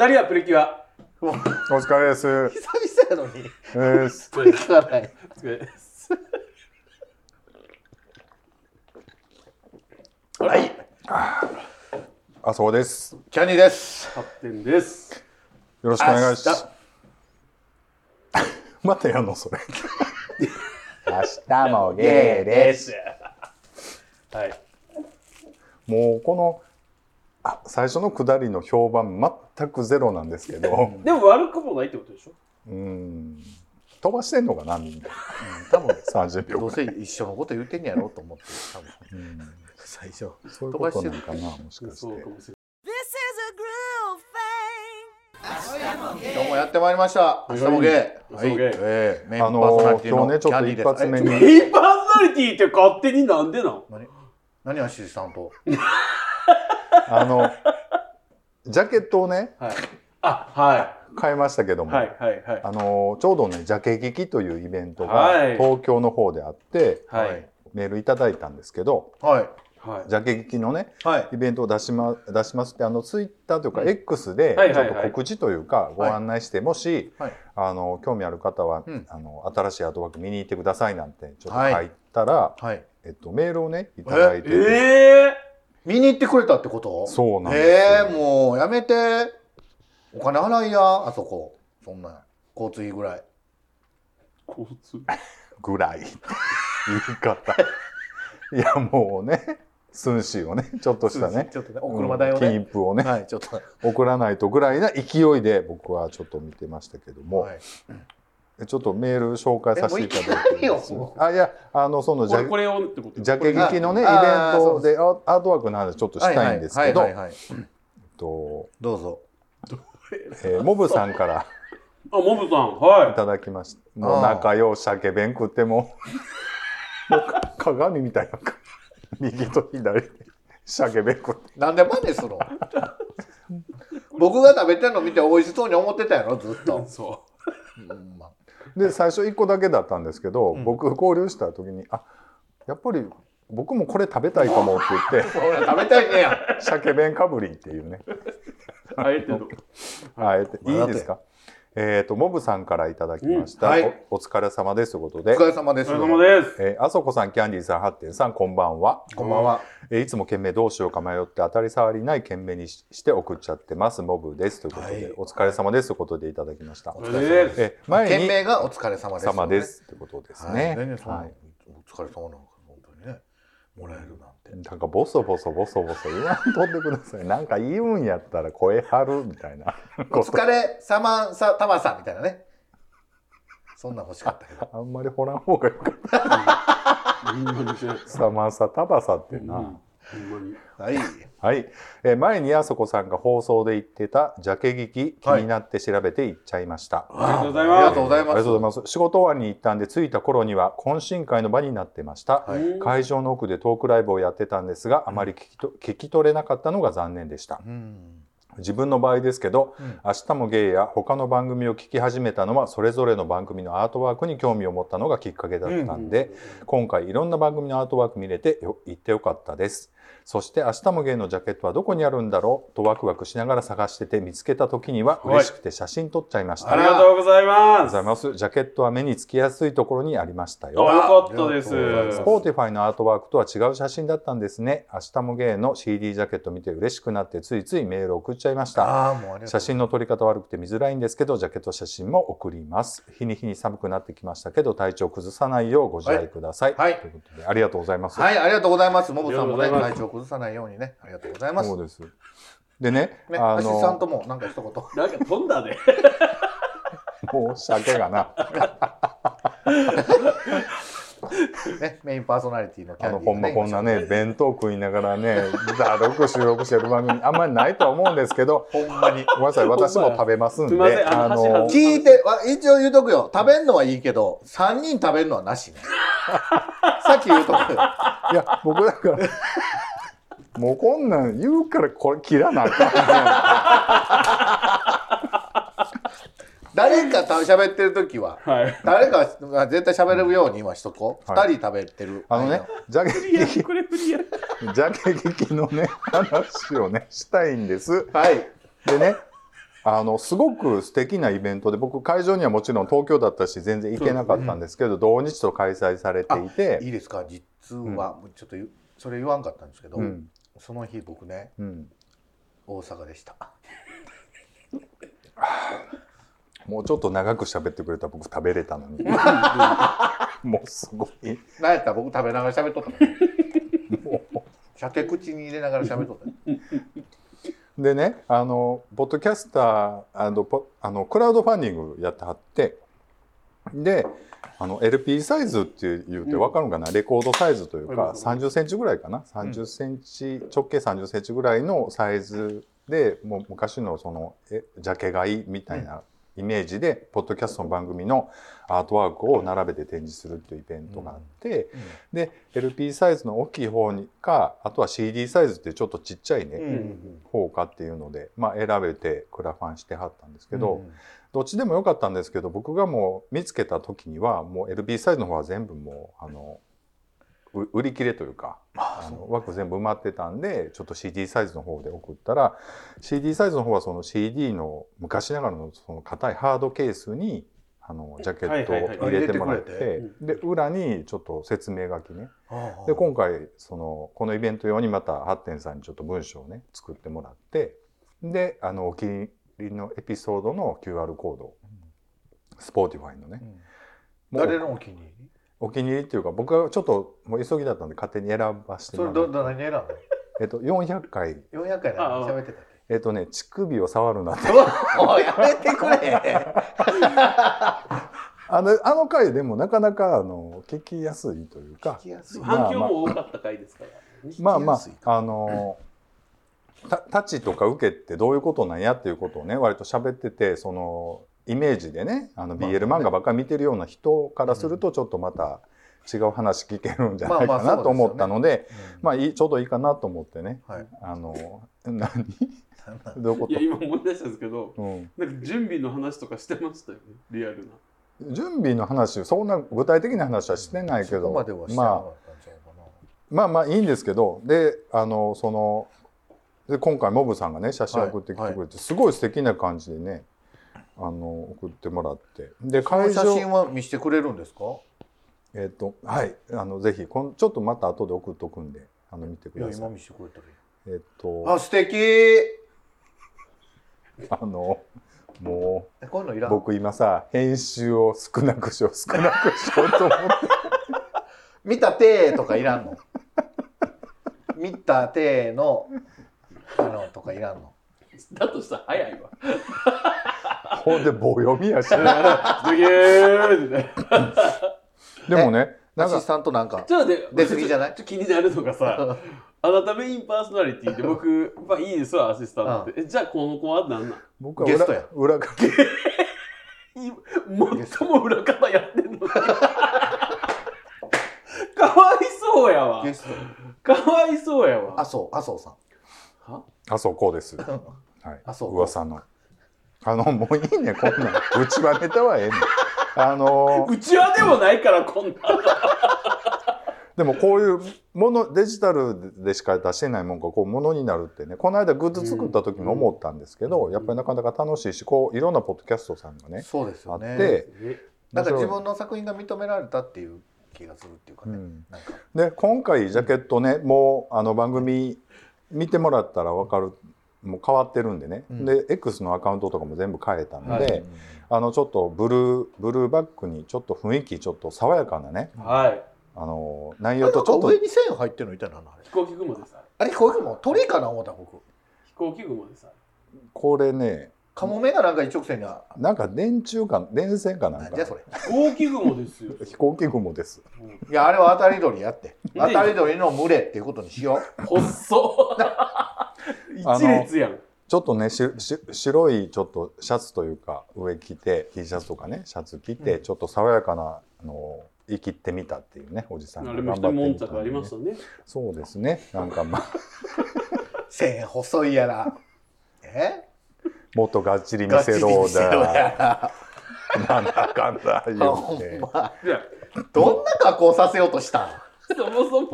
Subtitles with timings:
[0.00, 0.86] 二人はプリキュア。
[1.20, 2.48] お疲れです。
[2.48, 3.42] 久々やのに。
[4.02, 4.30] です。
[4.34, 5.10] お疲れ聞かない。
[5.42, 6.08] です。
[10.38, 10.74] はい。
[12.42, 13.14] あそうです。
[13.30, 14.10] キャニーです。
[14.14, 15.22] 発展です。
[15.82, 16.66] よろしくお願いし明ます。
[18.82, 19.58] またやんのそれ。
[21.08, 22.94] 明日もゲーです。
[24.32, 24.60] はい。
[25.86, 26.62] もうこの
[27.42, 29.20] あ最初の下りの評判
[29.56, 32.32] 全くゼロなんですけど、 でも悪くもないってことでしょ？
[32.68, 33.38] うん
[34.02, 35.08] 飛ばしてんのかなみんな。
[35.70, 36.70] 多分三十秒どう。
[36.70, 39.38] せ一緒のこと言ってんやろうと思って多分うん
[39.76, 40.30] 最初。
[40.48, 42.28] そういうことなんかなもしかしてそうか。
[42.30, 44.20] もしれ This is a groove
[46.22, 46.32] thing.
[46.34, 47.46] 今日もやってまいりました。
[47.50, 48.10] 明日もゲー。
[48.30, 51.26] 明日もゲーええメインパあーソナのリティの今日ねちょっと一発目に。
[51.30, 53.82] メインパーソナリティって勝手になんでなん？
[53.90, 54.06] 何？
[54.64, 55.50] 何アシスタント。
[57.10, 57.50] あの
[58.66, 59.74] ジャケットをねはい。
[60.22, 61.86] あ、は買いましたけどい。
[61.86, 61.92] も。
[61.92, 62.16] はい。
[62.18, 62.42] はい。
[62.46, 62.60] はい。
[62.62, 67.46] あのちょうどねジャケ劇というイベントがはい東京の方であって、はい。
[67.72, 69.48] メールいただいたんですけどはい。
[69.80, 70.10] はい。
[70.10, 71.28] ジャケ劇のねはい。
[71.32, 82.84] イベントを出し,、ま、出しますってあのツイッターというか X でちょっと告知というかご案内して、もし、はいあの興味ある方は、うんあの新しいアートワーク見に行ってくださいなんてちょっとはい書いたら、はい。
[83.04, 84.60] えっと、メールをねいただいてて、え
[85.28, 85.36] え
[85.84, 87.06] 見に行ってくれたってこと？
[87.06, 89.32] そうなんですよええもうやめて。
[90.12, 91.56] お金払いや、あそこ。
[91.84, 92.22] そんな。
[92.56, 93.22] 交通費ぐらい。
[94.48, 95.00] 交通。
[95.62, 97.52] ぐらい言い方
[98.52, 99.58] いやもうね
[99.92, 102.66] 寸志をねちょっとしたねちょっとね、お車代をうん金ね。
[102.72, 103.60] 符をね、はい、ちょっと。
[103.82, 107.58] 送らないとぐらいな勢いで僕はちょっと見てましたけども、はい
[108.66, 110.70] ちょっとメール紹介させていただいて
[111.18, 113.20] あいやあのそのジャこれをってこと？
[113.20, 117.06] ジャケ劇のねイベンあトでアアートワークの話ちょっとしたいんですけど。
[118.16, 119.18] どうぞ。
[120.44, 121.46] えーモブさんから
[122.12, 122.68] あ、モブさん。
[122.70, 122.74] い。
[122.80, 123.80] はただきました。
[123.98, 125.94] もう仲良う鮭弁食っても
[127.08, 128.38] もうか鏡みたいな
[129.20, 130.08] 右と左で
[130.64, 131.58] 鮭弁食って。
[131.58, 132.38] なんで真似するの
[134.18, 136.56] 僕が食べてるの見て美味しそうに思ってたやろ、ずっい。
[136.66, 136.84] と。
[136.86, 137.22] そ
[137.78, 137.94] う。
[137.94, 138.30] んま
[138.76, 142.02] で最初1個だけだったんですけど、うん僕交流した時にあ
[142.66, 143.04] やっぱり
[143.50, 146.38] 僕もこれ食べたいかもって言ってあほら食べたいねや。
[146.60, 148.12] 鮭弁かぶりっていうねう？
[148.96, 149.48] あえての。
[150.16, 151.18] あえていいですか？
[151.76, 155.92] えっ、とモブさんからいただきました、うんはいおお疲れ様ですということおで疲れ様です。
[155.92, 156.56] お疲れ様です。
[156.58, 159.60] えーあそこさんキャンディーさんハッテンさんこんばんは、こんばんは。
[159.88, 167.62] えーいつも件名どうしようか迷って当たり障りない件名にしして送っちゃってますモブですということで、はいお疲れ様ですということでいただきましたお疲れ様です。
[167.62, 169.26] えー前件に名がお疲れ様です。
[169.26, 169.62] 様で。
[169.62, 170.54] すということですはい。
[170.54, 171.34] ね、はい
[171.68, 173.20] お疲れ様なのか、本当にね。
[173.76, 174.39] もらえるなんて。
[174.64, 177.24] なんかボソボソボソボソ言わんとってください。
[177.24, 180.32] なんか言うんやったら声張るみたいな おこと。
[180.32, 182.44] 疲れ様さ、たまさんみたいなね。
[183.76, 184.68] そんなん欲しかったけど。
[184.72, 188.06] あんまり掘らん方がよかった。
[188.06, 189.54] サマサタバサってな。
[189.56, 190.56] うんほんまに。
[190.78, 190.96] はい。
[191.40, 191.66] はい、
[192.02, 197.06] えー前にあそこさんが放送で言ってたジャケ劇気になって調べて行っちゃいました。
[197.10, 198.30] ありがとうございますありがとうございます。
[198.30, 198.90] ありがとうございます。
[198.90, 202.40] 仕事終わりに行ったんで着いた頃には懇親会の場になってました。
[202.46, 207.60] はいうん会場の奥でトークライブをやってたんですがあまり聞きと聞き取れなかったのが残念でした。
[207.66, 207.96] うん。
[208.58, 216.30] 自分の場合ですけど、うん明日もゲイや他の番組を聞き始めたのはそれぞれの番組のアートワークに興味を持ったのがきっかけだったんで、
[216.66, 219.92] 今回いろんな番組のアートワーク見れてよ行ってよかったです。
[220.24, 222.74] そして明日もゲイのジャケットはどこにあるんだろう？
[222.76, 226.72] とワクワクしながら探してて見つけた時にははい嬉しくて写真撮っちゃいました。
[226.72, 227.82] ありありががとうございとうます。
[227.84, 228.34] ございます。
[228.34, 230.84] ジャケットは目につきやすいところにありましたあ、よ。
[230.84, 231.68] よかったです。
[231.68, 234.86] Spotify のアートワークとは違う写真だったんですね。
[234.92, 238.84] 明日もゲイの CD ジャケット見て嬉しくなってついついメールを送っちゃいました。
[238.84, 239.48] ああ、もうありがとう。
[239.48, 249.12] 写真の撮り方悪くて見づらいんですけどジャケット写真も送ります日に日に寒くなってきましたけど体調崩さないようご自愛ください、はいということでありがとうございます、はい、ありがとうございます。
[249.12, 249.68] モブさんもね、
[250.00, 251.68] ありがとうございます体調崩さないようにね、ありがとうございます。
[251.68, 252.02] ね、そうです
[252.80, 254.72] でねアあシスタントのもなんか一言。
[254.96, 255.76] なんか飛んだね。
[257.32, 258.34] もう鮭がな
[261.80, 265.42] ね、メインパーソナリティのキあャンディーがねのほんまこんなね弁当食いながらね
[265.78, 269.24] だるく収録してる番組あんまりないとは思うんですけどほんまに。
[269.26, 270.92] ごめんなさい私も食べますんすいまあん
[271.32, 273.30] あの聞いて、わ一応言うとくよ。
[273.32, 275.80] 食べんのはいいけど、3人食べるのはなしね。
[277.04, 277.80] さっき言うとくよ。
[278.32, 279.18] いや僕だから
[280.60, 282.90] もうこんなん言うからこれ切らなあかん
[286.74, 288.80] 誰かと喋ってる時は、はい。
[288.84, 291.32] 誰かが絶対喋れるように今しとこう。
[291.32, 292.24] はい二人食べてる。
[292.28, 294.18] あのねジャケいや、これ無理や。
[294.72, 298.06] ジャケ劇のね話をねしたいんです。
[298.12, 298.48] はい。
[298.86, 299.16] でね
[299.82, 307.24] あのすごく素敵なイベントで僕会場にはもちろん東京だったし全然行けなかったんですけど同日と開催されていいていですか？
[307.26, 307.42] 実
[307.96, 308.56] は、ちょっと
[308.98, 310.26] それ言わんかったんですけど、うん
[310.58, 311.90] その日僕ねうん、
[312.66, 313.36] 大阪でした。
[316.66, 319.04] もうちょっと長く喋ってくれたら僕食べれたのに。
[320.42, 321.38] もうすごい。
[321.60, 324.20] なんやったら僕食べながら喋っとったの。
[324.32, 326.26] もう鮭口に入れながら喋っとった。
[326.26, 326.32] の
[327.82, 332.76] でねあのポッドキャスターあのポあのクラウドファンディングやってはって
[333.72, 334.06] で
[334.58, 346.02] あの LP サイズって言うて分かるのかな、レコードサイズというかうん3 0センチぐらいかな？3 0センチ、直径3 0センチぐらいのサイズでもう昔のそのえジャケ買いみたいな
[346.36, 348.30] イメージで、ポッドキャストの番組の
[348.68, 351.68] アートワークを並べて展示するっていうイベントがあって、
[352.12, 357.20] で LP サイズの大きい方にかあとは CD サイズってちょっとちっちゃいね、うん。
[357.24, 360.92] 方かっていうので、まあ、選べてクラファンしてはったんですけど、うん
[361.32, 366.60] どっちでもよかったんですけど僕がもう見つけた時にはもう LB サイズの方は全部もうあの
[367.52, 372.56] う売り切れというかああの枠全部埋まってたんでちょっと CD サイズの方で送ったら
[373.00, 377.44] CD サイズの方はその CD の昔ながらのその硬いハードケースに
[377.80, 378.72] あのジャケット
[379.04, 382.28] を入れてもらってで裏にちょっと説明書きね。
[382.86, 387.74] で今回そのこのイベント用にまたハッテンさんにちょっと文章をね作ってもらって
[388.22, 389.30] であのお気に入り
[389.70, 391.54] のエピソードの QR コード。
[392.58, 393.40] Spotify のね。
[393.42, 393.48] うん。
[394.38, 395.30] もう誰のお気に入り？
[395.60, 399.20] お気に入りっていうか僕はちょっともう急ぎだったんで勝手に選ばせてそもらって。
[399.20, 399.84] れどど何選んだ
[400.40, 401.36] えっと400回。
[401.52, 402.28] 400回ああ。
[402.30, 404.42] 喋ってたっえっとね乳首を触るなって。
[404.46, 406.20] けおいやめてくれ。
[408.52, 411.98] あのあの回でもなかなかあの聞きやすいというか。
[412.00, 412.42] 聞きやすい。
[412.42, 413.90] 反響も多かった回ですから。
[414.40, 415.78] まあまああの
[416.88, 425.60] たタチとか受けってどういうことなんやっていうことをね割と喋っててそのイメージでねあのまあ BL 漫画ばっかり見てるような人からするとちょっとまた
[426.12, 428.76] 違う話聞けるんじゃないかなと思ったのでうん。
[429.02, 430.60] まあいいちょうどいいかなと思ってね。
[430.66, 430.86] はい。
[431.02, 432.08] あの 何？
[433.16, 437.72] どういうこいや、今思い出したんですけど、と、うん、なんか準備の話とかしてましたよね、リアルな。
[438.32, 441.32] 準備の話そんな具体的な話はしてないけど。
[441.46, 442.04] そこまあ
[443.30, 444.40] まあまあいいんですけど。
[444.44, 445.86] であのその
[446.70, 450.24] で今回モブさんがね写真送ってきてくれて、はいすごい素敵な感じでね
[450.96, 452.50] あの送ってもらって。
[452.62, 454.64] で会場写真は見せてくれるんですか？
[455.54, 456.34] えっ、とはい。
[456.52, 459.78] あのぜひこんちょっとまた後で送っとくんであの見てください。
[459.78, 460.44] 今見せてくれたら
[460.86, 461.96] えっ、とあ素敵！
[464.30, 464.78] あの
[465.40, 470.24] もういうのいうらん僕今さ編集を少なくしよう少なくしようと思って。
[471.64, 472.96] 見たてとかいらんの？
[474.56, 475.88] 見たての
[476.78, 477.72] あのとかいらんの？
[478.32, 479.30] だとしたら早いわ。
[480.84, 481.88] ほんで棒読みやし。
[485.28, 487.90] でもねなんかアシスタントなんかちょっと待って出過ぎじゃない？
[487.90, 489.16] ちょっと気になるのがさ、
[489.62, 493.00] あなたメインパーソナリティで僕、まあいいですわ、アシスタントって。
[493.00, 495.70] えじゃあこの子は何なん僕はゲストや裏裏方い
[496.96, 499.18] 最も裏方やってんのに。
[499.28, 499.28] か
[501.86, 503.12] わいそうやわゲ。
[503.14, 503.30] スト
[503.82, 505.00] かわいそうやわ。
[505.00, 505.74] 麻生麻生さん
[506.50, 506.62] は？
[506.90, 507.56] あそうこうです。
[507.60, 508.40] はい。
[508.44, 508.74] あそう。
[508.74, 509.20] 噂の。
[510.02, 511.62] あのもういいねこんなん。
[511.62, 512.60] うちはネタはええねん。
[513.16, 515.36] あの うちわでもないからこんなの。
[517.16, 517.80] でもこういう
[518.14, 521.56] ものデジタルでしか出してないもんがこうものになるってね。
[521.56, 523.92] この間グッズ作った時も思ったんですけど、うん。
[523.92, 528.00] やっぱりなかなか楽しいしこういろんなポッドキャストさんがね、そうですよあっねて
[528.32, 530.40] なんか自分の作品が認められたっていう
[530.72, 531.98] 気がするっていうかね、うんか。
[532.34, 535.18] で今回ジャケットねもうあの番組
[535.70, 536.92] 見てもらったら分かる。
[537.42, 538.64] もう変わってるんでね、うん。
[538.66, 541.04] で X のアカウントとかも全部変えたので、はい。
[541.48, 545.50] あのちょっとブルーブルーバックにちょっと雰囲気ちょっと爽やかなね。
[545.56, 546.02] はい。
[546.36, 549.04] あの内あ容とちょっと上に線入ってるのいたなあれ？
[549.04, 549.74] 飛行機雲です。
[549.74, 551.62] あれこういうの鳥かな思った僕。
[552.04, 552.86] 飛行機雲です。
[553.54, 557.90] これねカモメがなんか一直線にあなんか電柱か電線かなんか。
[557.90, 558.20] なんじゃそれ。
[558.32, 559.52] 飛行機雲ですよ。
[559.64, 560.62] 飛行機雲です。
[561.10, 562.36] いやあれは当たり鳥やって。
[562.52, 565.56] で当たり鳥の群れっていうことにしよ細っ。
[566.76, 567.58] 一列やん。
[567.88, 573.22] ちょっとねしし白いちょっとシャツというか上着て T シャツとかねシャツ着て、うん。
[573.22, 578.16] ちょっと爽やかなあの生きてみたっていうねおじさんがあれも一頑張って悶着あみたんでねりましたね。
[578.44, 579.20] そうですね。
[579.32, 579.82] なんかまあ。
[579.82, 579.84] う
[581.08, 582.36] 線細いやら
[583.02, 583.49] え？
[584.14, 586.14] もっとがっちり見せろリ見せろや。
[586.18, 586.18] だ。
[586.18, 586.52] ら
[587.28, 589.00] なんだかんだ言ほうんて
[590.12, 591.70] どんな加工させようとしたん？
[592.16, 592.68] そもそも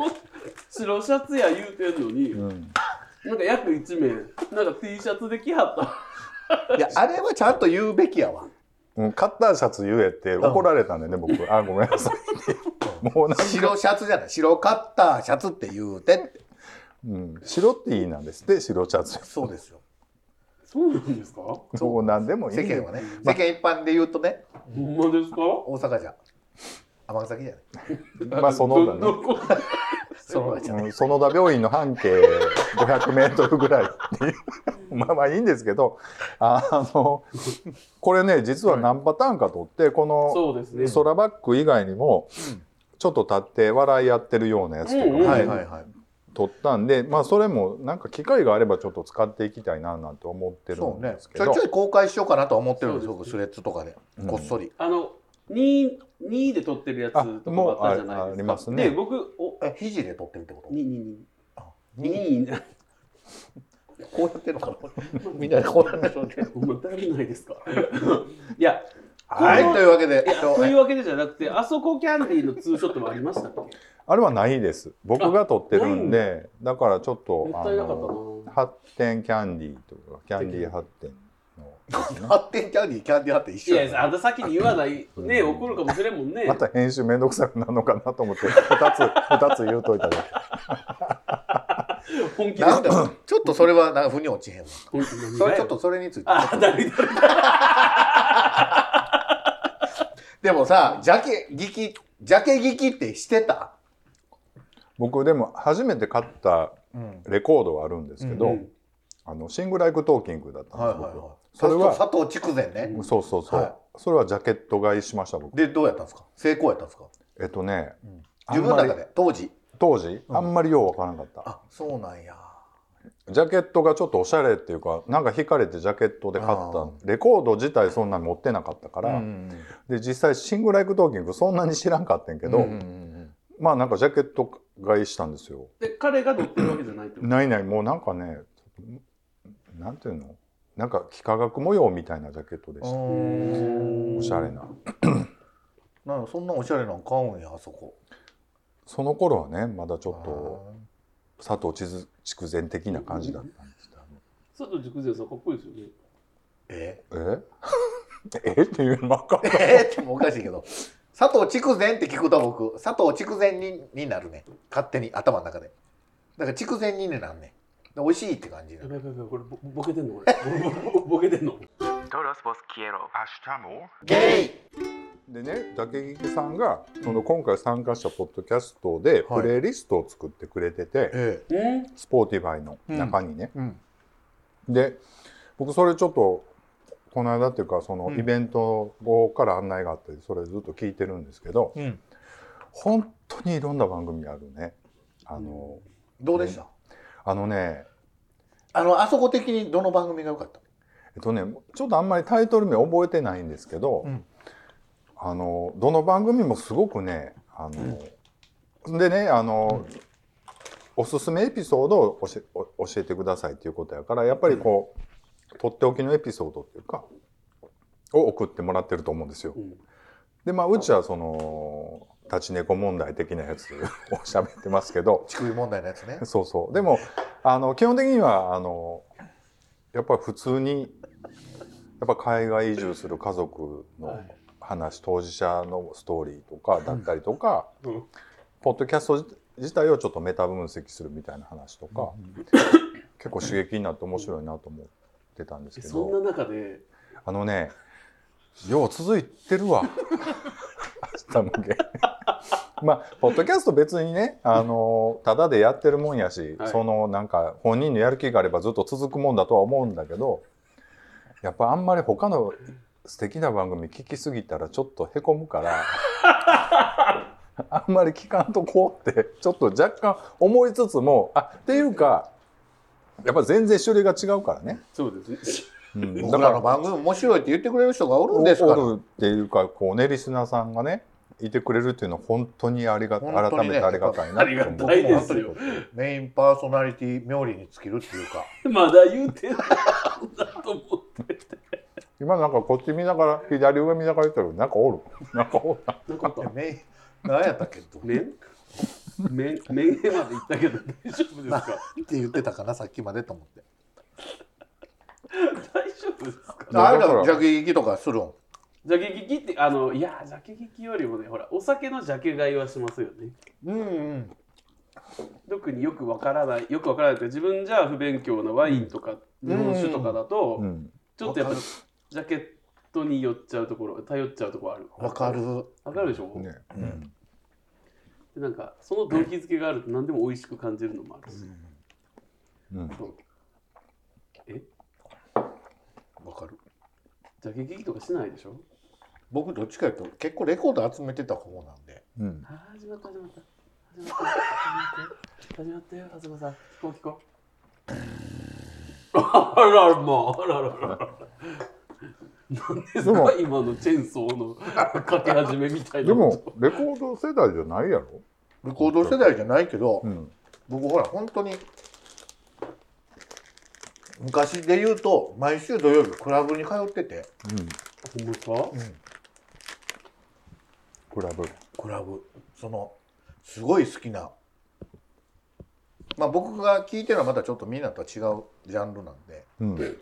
[0.69, 2.71] 白シャツや言うてんのに、うん。
[3.25, 6.77] なんか約1名、なんか T シャツで着はった。
[6.77, 8.43] いやあれはちゃんと言うべきやわ。
[8.95, 11.33] うんカッターシャツ言えって怒られたんでね、僕。
[11.53, 12.15] あ、ごめんなさい。
[13.13, 14.29] もうなんか、白シャツじゃない。
[14.29, 16.41] 白カッターシャツって言うてって。
[17.07, 19.19] うん、白っていいなんですって、白シャツ。
[19.23, 19.79] そうですよ
[20.77, 21.41] そうなんですか？
[21.75, 22.55] そうなんでもいい。
[22.57, 23.01] 世間はね。
[23.25, 24.43] 世間一般で言うとね。
[24.75, 25.37] ほんまですか？
[25.41, 26.13] 大阪じゃ。
[27.07, 27.53] 尼崎じゃ
[28.25, 28.41] ない。
[28.41, 30.91] まあ、その他ね。
[30.91, 32.19] 園田病院の半径
[32.75, 34.33] 500メートルぐらいっていう。
[34.95, 35.97] まあまあいいんですけど
[36.39, 37.23] あの
[37.99, 40.85] これね実は何パターンか取ってこのそうですね。
[40.93, 42.27] 空バック以外にも
[42.99, 45.05] ちょっと立って笑いやってるようなやつとか。
[45.05, 45.17] うんう。
[45.17, 45.85] んねはいはいはい
[46.37, 51.45] 取ったんでまあそれもなんか機会があればちょっと使っていきたいななんて思ってるんねですけど。
[51.45, 53.95] ちょいちょい公開しようかなとは思ってるんです僕スレッズとかで。
[54.19, 54.27] うん。
[54.27, 54.71] こっそり。
[54.77, 55.13] あの
[55.49, 55.97] 2
[56.29, 58.15] 位で撮ってるやつとかもあったじゃないですか。
[58.15, 58.83] あもうあありますね。
[58.83, 61.15] で僕おえ肘で撮ってるってこと？2 2
[61.55, 61.63] あ
[61.99, 62.61] 2 2
[64.11, 64.71] こうやってるのか
[65.25, 65.31] な？
[65.33, 67.55] みんなでこうやってるのだるないですか？
[68.57, 68.83] いや
[69.29, 70.23] はいというわけで
[70.55, 73.77] というわけでじゃなくてあそこキャンディーのツーショットもありましたっけ？
[74.09, 74.93] あれはないです。
[75.03, 76.75] 僕が撮ってるんでだ。
[76.77, 81.11] からちょっとあの発展キャンディーとかキャンディー発展
[81.57, 81.73] の。
[82.29, 86.45] 発展キャンディーキャンディーハット一いや緒やなあんた先に言わないね怒るかもしれんもんね。
[86.45, 88.99] また編集めんどくさくなるのかなと思って2つ
[89.29, 90.23] 二つ言うといただ
[92.37, 92.79] 本気でな。
[92.79, 92.89] んだ
[93.25, 94.67] ちょっとそれはなんか腑に落ちへんわ。
[95.37, 96.31] それちょっとそれについて。
[100.41, 103.73] でもさジャケ聞きジャケ聞きってしてた？
[104.97, 107.23] 僕でも初めて買ったうん。
[107.27, 108.67] レコードはあるんですけど、うん
[109.29, 111.27] あの Sing Like Talking だったんです、はいはいはい。
[111.53, 112.93] それは佐藤竹善ね。
[112.95, 113.73] 僕そうそうそう、はい。
[113.97, 115.53] それはジャケット買いしました僕。
[115.53, 116.23] でどうやったんですか？
[116.37, 117.03] 成功やったんですか？
[117.41, 117.91] えっとね、
[118.47, 119.05] 自分の中で？
[119.13, 119.51] 当時？
[119.77, 122.35] 当時あんまりようわからなかった、あそうなんや。
[123.29, 129.49] ジャケットがちょっとおしゃれっていうかなんか惹かれてジャケットで買ったレコード自体そんなに持ってなかったから、うん
[129.89, 133.16] で実際 Sing Like Talking そんなに知らんかったんやけど、うんうんうん
[133.59, 135.67] まあなんかジャケット買いしたんですよ。
[135.79, 137.27] で彼が乗ってるわけじゃないってこと？
[137.27, 138.37] ないないもうなんかね
[139.77, 140.35] なんていうの？
[140.75, 142.97] なんか幾何学模様みたいなジャケットでした。
[142.97, 144.63] うんおしゃれな。
[146.05, 147.95] なんかそんなおしゃれなん買うんやあそこ。
[148.85, 150.73] その頃はねまだちょっと
[151.43, 153.89] 佐藤地図筑前的な感じだったんです
[154.57, 155.89] 佐藤筑前さんかっこいいですよね。
[156.69, 157.03] え？
[157.11, 158.53] え？
[158.57, 158.61] え？
[158.63, 159.89] っていうのばっかり え？
[159.89, 160.63] ーってもおかしいけど
[161.17, 164.45] 佐藤筑前って聞くと僕佐藤筑前にになるね。
[164.69, 165.71] 勝手に頭の中で。
[166.37, 167.53] だから筑前にねなんね
[167.95, 170.35] で美味しいって感じなやのばいやばいやばいこれボボケてんのこれ。
[170.91, 171.53] ボボボケてんの
[172.09, 172.99] Todos vos quiero.
[174.05, 175.33] ゲイ！
[175.33, 179.41] でね竹菊さんがその今回参加したポッドキャストではい。
[179.41, 181.97] プレイリストを作ってくれてて、えうん？
[181.97, 183.79] Spotify の中にね、えうん。
[184.69, 184.97] で
[185.57, 186.45] 僕それちょっと
[187.17, 188.19] この間っていうかそのうん。
[188.19, 191.99] イベント後から案内があってそれずっと聞いてるんですけどうん。
[192.71, 194.75] 本当にいろんな番組あるね。
[195.25, 195.79] あの、
[196.21, 196.67] どうでした？
[197.25, 197.85] あのね
[198.71, 200.59] あのあそこ的にどの番組が良かった？
[201.15, 201.41] えっとね
[201.75, 204.23] ちょっとあんまりタイトル名覚えてないんですけど、うん。
[205.17, 207.97] あのどの番組もすごくねあの、
[208.99, 209.87] でねあの、
[210.95, 214.99] おすすめエピソードを教えお教えてくださいっていうことやからやっぱりこう、
[215.59, 217.03] とっておきのエピソードっていうか
[218.13, 219.53] を送ってもらってると思うんですよ。
[219.55, 219.73] うん。
[220.45, 223.73] でまあうちはその立ち猫問題的なやつ
[224.11, 225.25] を喋ってますけど。
[225.27, 226.19] 乳首問題のやつね。
[226.23, 226.73] そうそう。
[226.73, 226.99] でも
[227.43, 229.03] あの基本的にはあの
[229.93, 230.93] やっぱり普通に
[231.99, 234.19] やっぱ海外移住する家族の
[234.59, 238.03] 話、当事者のストーリーとかだったりとか、うん。
[238.61, 239.25] ポッドキャスト
[239.57, 242.11] 自体をちょっとメタ分析するみたいな話とか、
[243.17, 244.83] 結構刺激になって面白いなと思
[245.43, 246.79] ってたんですけそんなど中で？
[247.25, 247.69] あのね
[248.67, 249.83] よう続いてるわ。
[251.33, 251.77] 明日向け。
[252.81, 256.69] まあポッドキャスト別にねあのただでやってるもんやし、はい。
[256.69, 260.41] そのなんか本人のやる気があればずっと続くもんだとは思うんだけど
[261.43, 262.51] やっぱあんまり他の
[263.05, 265.83] 素敵な番組聞きすぎたらちょっとへこむから
[267.69, 272.31] あんまり聞かんとこうってちょっと若干思いつつもあっていうか
[273.25, 274.79] やっぱ全然種類が違うからね。
[274.93, 275.61] そうです。
[275.61, 276.21] ねうん。
[276.21, 278.77] 僕らの番組面白いって言ってくれる人がおるんですから。
[278.83, 281.03] おるっていうかこうねリスナーさんがね
[281.39, 283.31] いてくれるっていうのは本当にありがね。
[283.31, 284.41] 改めてありがたいな。
[284.41, 285.55] ありがたいですよ。
[285.93, 288.45] メインパーソナリティ冥利に尽きるっていうか。
[288.69, 289.57] まだ言うてない
[290.37, 291.37] だと思って。
[292.19, 294.99] 今なんかこっち見ながら左上見ながら言ったけどなんかおる。
[295.33, 295.79] なんかおる。
[295.85, 296.79] ななかったメイン
[297.23, 297.79] 何やったっけ？
[297.79, 297.83] っ
[299.23, 301.79] て麺麺麺へまで行ったけど大丈夫ですか？
[302.11, 303.63] 言ってたかなさっきまでと思って。
[305.73, 306.89] 大丈夫ですか？
[306.89, 307.19] あれだから。
[307.19, 308.31] らジャケ聞きとかするん？
[308.85, 313.29] ジャケ聞きってあのいやジャケ聞きよりもねほらお酒のジャケ買いはしますよね。
[313.65, 313.83] うんう
[314.13, 314.31] ん。
[315.49, 320.89] 特によくわからないよくわからないって自分じゃ不勉強なワインとか日本酒とかだと、うん。
[321.17, 321.55] ちょっとやっぱ
[322.09, 322.45] ジャケッ
[322.91, 324.89] トに寄っちゃうところ頼っちゃうところある。
[324.97, 325.65] わかる。
[325.83, 326.55] わかるでしょ、ね。
[326.75, 327.11] うん
[328.37, 331.37] でなんかその動機づけがあると何でも美味しく感じるのもあるし、
[332.71, 332.89] うん。
[332.95, 333.15] そう。
[336.23, 336.55] わかる。
[337.41, 338.55] ジャケ聞きとかしないでしょ？
[339.31, 342.03] 僕どっちかというと結構レコード集めてた方なんで。
[342.19, 342.45] うん。
[342.45, 343.41] あー始まった始まった。
[343.95, 345.63] 始まった。
[345.63, 346.51] 始まったよ始まったよ東さん。
[346.51, 347.19] 聞こう聞こ
[347.87, 349.17] う。
[349.19, 351.09] あららまああらららら
[352.49, 356.07] 何ですか今のチェーンソーのかけ始めみたいな。
[356.07, 358.21] でもレコード世代じゃないやろ？
[358.63, 360.31] レコード世代じゃないけど、うん。
[360.69, 361.55] 僕ほら本当に
[364.21, 368.69] 昔で言うと毎週土曜日クラブに通ってて、ほんまですか
[371.13, 371.43] クラブ。
[371.77, 372.23] クラブ。
[372.59, 372.93] その
[373.43, 374.29] すごい好きな。
[376.17, 379.43] まあ僕が聞いてるのはまたちょっとみんなとは違うジャンルなんで。
[379.59, 379.97] うん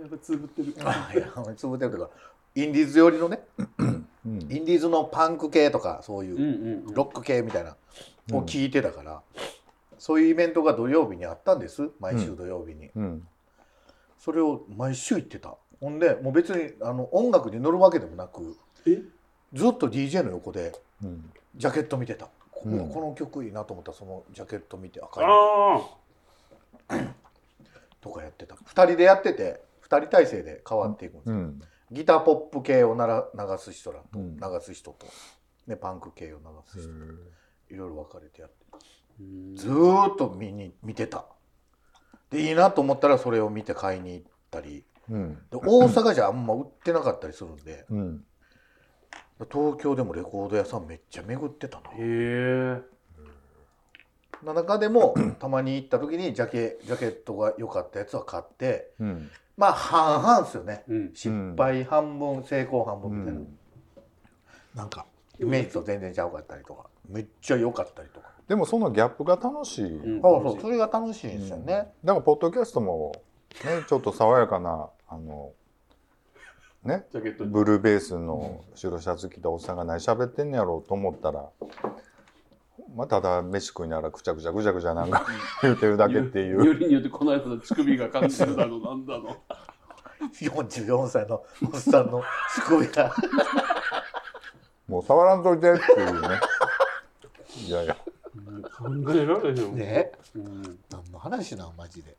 [0.00, 0.74] やっぱつぶってる。
[0.84, 2.10] あいやつぶってるというか
[2.54, 3.40] インディーズ寄りのね
[3.78, 4.06] うん。
[4.24, 7.76] インディーズのパンク系とかそういうロック系みたいな
[8.30, 8.36] うん。
[8.36, 9.22] を聞いてたから、
[9.98, 11.90] そういうイベントが土曜日にあったんです。
[12.00, 13.28] 毎週土曜日に、うん。
[14.18, 15.54] それを毎週行ってた。
[15.80, 19.02] ほんでもう別にあの音楽に乗るわけでもなくえ？
[19.52, 20.72] ずっと DJ の横で
[21.02, 21.30] うん。
[21.54, 22.28] ジャケット見てた。
[22.50, 23.92] こ,、の曲いいなと思った。
[23.92, 25.80] らそのジャケット見て赤いあ
[28.00, 28.54] とかやってた。
[28.54, 31.60] 2人でやってて2人体制で変わっていくんですよ、うん。
[31.90, 34.36] ギターポップ系をなら流す人らと、うん。
[34.36, 35.06] 流す人と、
[35.66, 36.90] ね、パンク系を流す人
[37.74, 38.56] いろいろ分かれてやって。
[39.20, 41.24] ーずーっと見に見てた。
[42.30, 44.84] でいいなと思ったらそれを見て買いに行ったり。
[45.10, 45.34] うん。
[45.50, 47.84] で大阪じゃあんま売ってなかったりするんで。
[47.90, 48.24] うん。
[49.50, 52.80] 東京でもレコード屋さんめっちゃ巡ってたなへえ
[54.42, 59.30] な中でも たまに行った時にジャケジャケットが良かったやつは買ってうん。
[59.56, 60.84] まあ半々ですよね。
[60.88, 61.10] うん。
[61.14, 63.48] 失敗半分成功半分みたいな、うん。
[64.74, 65.06] なんか。
[65.38, 66.86] イメージと全然ちゃうかったりとか。
[67.08, 70.22] めっちゃ良かったりとか、でもそのギャップが楽しい、うん。
[70.22, 73.12] そうそうそれが楽しいんですよね、だからポッドキャストも
[73.64, 75.52] ねちょっと爽やかなあの
[76.84, 81.48] ねジャケットブルーベースの白シャツ着たおっさんが何喋ってんねやろうと思ったら、
[82.94, 85.26] まあ、ただ飯食いながらぐちゃぐちゃぐちゃぐちゃなんか
[85.62, 86.64] 言うてるだけっていう。
[86.64, 89.36] よりによってこの間の乳首が感じるだのなんだの。
[90.40, 93.12] 44歳のおっさんのすごいな
[94.88, 96.28] もう触らんといてっていうね。
[97.66, 97.96] いやいや。
[98.46, 98.62] うん
[99.04, 99.76] 考えられへんもん。
[99.76, 100.12] ね。
[100.34, 102.16] うん何の話なんマジで。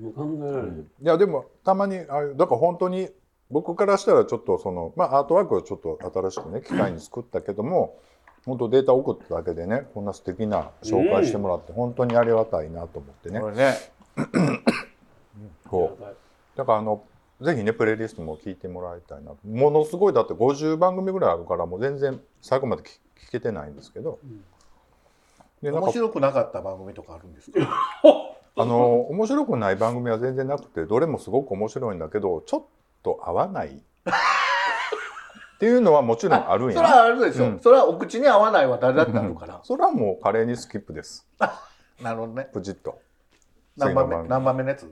[0.00, 0.80] もう考えられへん。
[0.80, 3.08] いやでもたまにああいうだから本当に
[3.50, 7.98] 僕からしたらちょっとそのまあアートワークをちょっと新しくね機械に作ったけども
[8.44, 13.74] 本当データ送っただけでねこんな素敵な紹介してもらって本当にありがたいなと思ってね、これね。
[15.70, 16.04] そう。
[16.56, 17.04] だからあの
[17.40, 22.86] ぜひねプレイリストも聞いてもらいたいなものすごいだって50番組ぐらいあるからもう全然最後まで聞
[23.26, 24.18] 聞けてないんですけど、
[25.62, 27.58] でなんか面白くなかった番組とかあるんですか？
[28.54, 32.62] あの面白くない番組は全然なくてどれもすごく面白いんだけどちょっ
[33.02, 33.82] と合わない
[35.62, 37.60] っていうのはもちろんあるんそれやはあるでしょ、うん。
[37.60, 41.24] それはお口に合わないは誰だってあるから、それはもう華麗にスキップです。
[42.00, 42.48] なるほどね。
[42.52, 42.98] プチッと。
[43.76, 44.28] 何番目？
[44.28, 44.82] 何番目のやつ？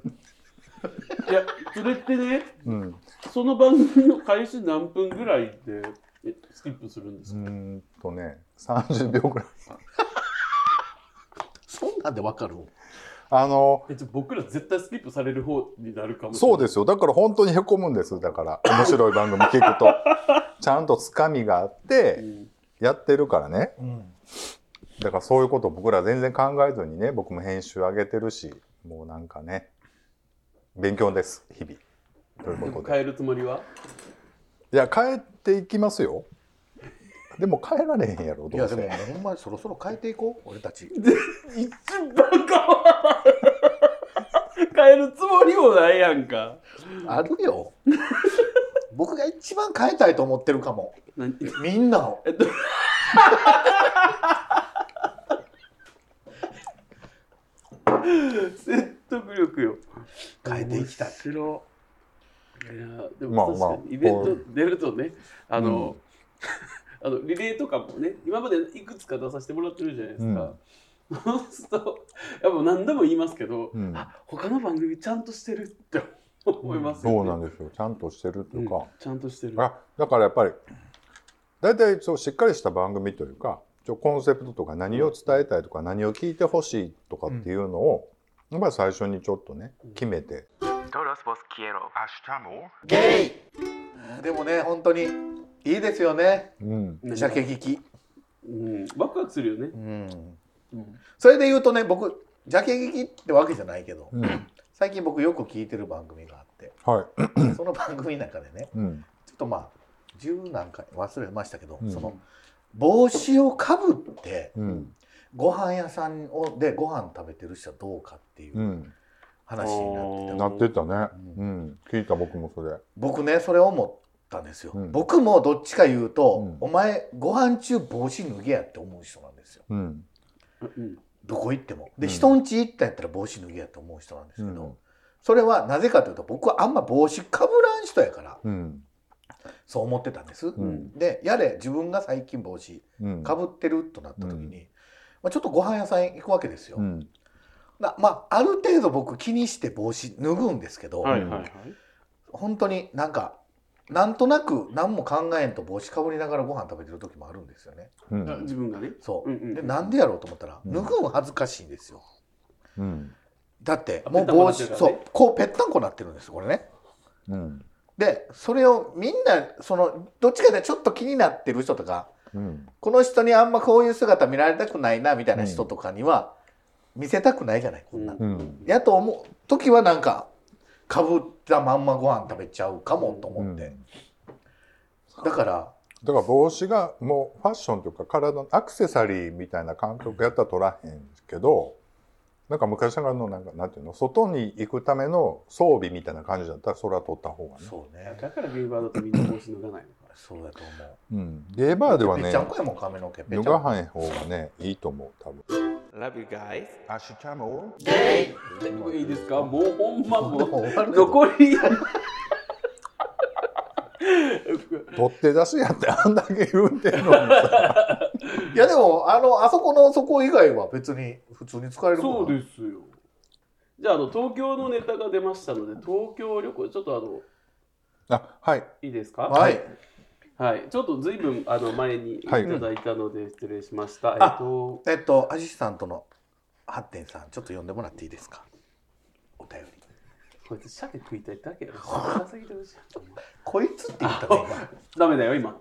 [1.29, 1.43] いや
[1.75, 2.95] それってねうん。
[3.33, 5.83] その番組の開始何分ぐらいで
[6.25, 9.49] えスキップするんですか、うーんとね30秒ぐらい。
[11.67, 12.55] そんなんでわかる
[13.33, 16.51] あのえじゃあ僕ら絶対スキップされる方になるかもしれない。
[16.51, 16.85] そうですよ。
[16.85, 19.87] だから本当にへこむんですだから面白い番組聞くと。
[20.61, 22.49] ちゃんとつかみがあっうてん。
[22.81, 23.73] やってるからね。
[23.79, 24.05] うん。
[25.01, 28.53] だからそういうこと僕ら全然考えずにね僕も編集上げてるし
[28.87, 29.69] もうなんかね
[30.77, 31.77] 勉強です日々。
[32.45, 32.93] ということで。
[32.93, 33.61] 変えるつもりは？
[34.73, 36.25] いや帰っていきますよ
[37.41, 38.75] でも帰られへんやろどうせ。
[38.77, 40.91] いやでもほんまにそろそろ変えていこう俺たち。
[41.57, 41.71] 一
[42.15, 43.25] 番かわ
[44.77, 46.57] 変えるつもりもないやんか。
[47.07, 47.73] あるよ。
[48.95, 50.95] 僕が一番変えたいと思ってるかも。
[51.17, 52.23] 何みんなを。
[52.27, 52.45] えっと
[58.57, 59.77] 説得力よ。
[60.47, 61.09] 変えていきたい。
[61.09, 61.13] い。
[61.33, 61.33] いや
[63.19, 64.45] でまあまあも確かにイベントこう。
[64.55, 65.15] 出るとね
[65.49, 65.97] あの、
[67.03, 70.53] あのリレーとかもね今までいくつか出させてもらってるじゃないですか、
[71.25, 72.07] そうすると
[72.43, 73.97] やっぱ何度も言いますけど、うん。
[73.97, 76.03] あ他の番組ちゃんとしてるって
[76.45, 77.71] 思いますよね、そうなんですよ。
[77.75, 79.55] ちゃんとしてるというか、うんちゃんとしてる。
[79.63, 80.53] あだからやっぱり
[81.61, 88.09] 大体そうしっかりした番組というかちょコンセプトとか何を伝えたいとか何を聞いてほしいとかっていうのを、
[88.51, 90.47] やっぱり最初にちょっとね決めて、
[94.23, 95.30] でもね本当に
[95.65, 96.55] いいですよね。
[96.63, 96.99] うん。
[97.03, 97.81] ジャケ聞き、
[98.47, 100.37] うん、ワクワクするよね、うん、
[100.73, 104.47] うんそれで言うとね僕ジャケ聞きってわけじゃないけど、うん。
[104.73, 107.07] 最近僕よく聞いてる番組があっては
[107.53, 109.05] い、 その番組の中でねうん。
[109.27, 109.81] ちょっとまあ
[110.19, 111.93] 十何回忘れましたけど、うん。
[111.93, 112.19] その
[112.75, 114.93] 帽子をかぶってうん。
[115.37, 118.93] ご飯屋さんをでご飯食べてる人はどうかっていううん。
[119.45, 122.77] 話になってた、なってたね、うん、聞いた僕もそれ。
[122.97, 124.00] 僕ねそれ思っ
[124.31, 124.93] たんですよ、うん。
[124.93, 126.57] 僕もどっちか言うと、うん。
[126.61, 129.65] お前ご飯中帽子脱げやって思う人なんですよ。
[129.69, 130.05] うん。
[130.77, 131.91] うんどこ行っても。
[131.99, 132.13] で、うん。
[132.13, 134.73] 人ん家行ったんやったら帽子脱げやって思う人なんですけど、うん。
[135.23, 138.83] それはなぜかというと僕はあんま帽子かぶらん人やからうん。
[139.67, 140.93] そう思ってたんです、ん。
[140.99, 143.23] でやれ自分が最近帽子うん。
[143.23, 144.53] かぶってるとなった時に、うん。
[145.23, 147.09] まあ、ちょっとご飯屋さん行くわけですよ、うん。
[147.79, 151.53] なまあある程度僕気にして帽子脱ぐんですけど、はいはいはい。
[152.33, 153.40] 本当になんか
[153.91, 157.91] なんとなく何も考えんと帽子かぶりながらご飯食べてる時もあるんですよね。
[158.11, 158.31] うん。
[158.31, 158.93] あ自分がね。
[159.01, 160.73] そう、うんうんでなんでやろうと思ったらうん。
[160.73, 162.03] 脱ぐん恥ずかしいんですよ。
[162.79, 163.13] うん。
[163.63, 164.99] だってあもう帽子そう。
[165.13, 166.69] こうぺったんこなってるんですこれね。
[167.29, 167.65] うん。
[167.99, 172.69] でそれをみんなそのどっちかでちょっと気になってる人とかうん。
[172.79, 176.35] この人にあんまこういう姿見られたくないなみたいな人とかには
[176.97, 178.15] 見せたくないじゃないこんな。
[178.15, 178.63] ん、うん。
[178.67, 179.31] やと思う。
[179.49, 180.30] 時はなんか
[180.91, 183.77] かぶったまんまご飯食べちゃうかもと思って、
[185.25, 185.73] だから
[186.03, 191.75] だから帽子がもうファッションというか体のアクセサリーみたいな感覚やったら取らへんけど
[192.49, 197.67] なんか昔からのなんかなんていうの外に行くための装備みたいな感じだったらそれは取った方がね。
[197.71, 198.17] そうね。
[198.21, 201.25] だからゲイバーだとみんな帽子脱がないのかそうだと思う。
[201.25, 205.70] ん、ゲーバーではねっちゃんこやもん髪の毛ぺっちゃんこ脱がない方がねいいと思う多分。
[205.93, 206.67] Love you guys.
[206.89, 207.75] アシチャモ
[208.93, 209.43] いいいですか？
[209.43, 211.57] もうほんまももう 残り
[214.95, 218.11] 取って出しやってあんだけ言うてんのにさ。
[218.55, 222.81] いやでもあのあそこのそこ以外は別に普通に使えるもんそうですよ。
[223.81, 227.21] じゃああの東京のネタが出ましたので東京旅行ちょっとあの
[228.17, 228.65] あはい。
[228.83, 229.23] いいですか？
[229.23, 229.61] はい
[230.41, 234.17] はい、ちょっとずいぶんあの前にいたはいだいたので失礼しました。
[234.19, 236.05] あえっと、えっとアシスタントの
[236.67, 238.43] ハッテンさんちょっと読んでもらっていいですか？
[239.39, 239.67] お便り
[240.49, 241.69] こいつ鮭食いたいだけ。
[243.45, 244.45] こいつって言ったね
[244.97, 245.55] ダメだよ今。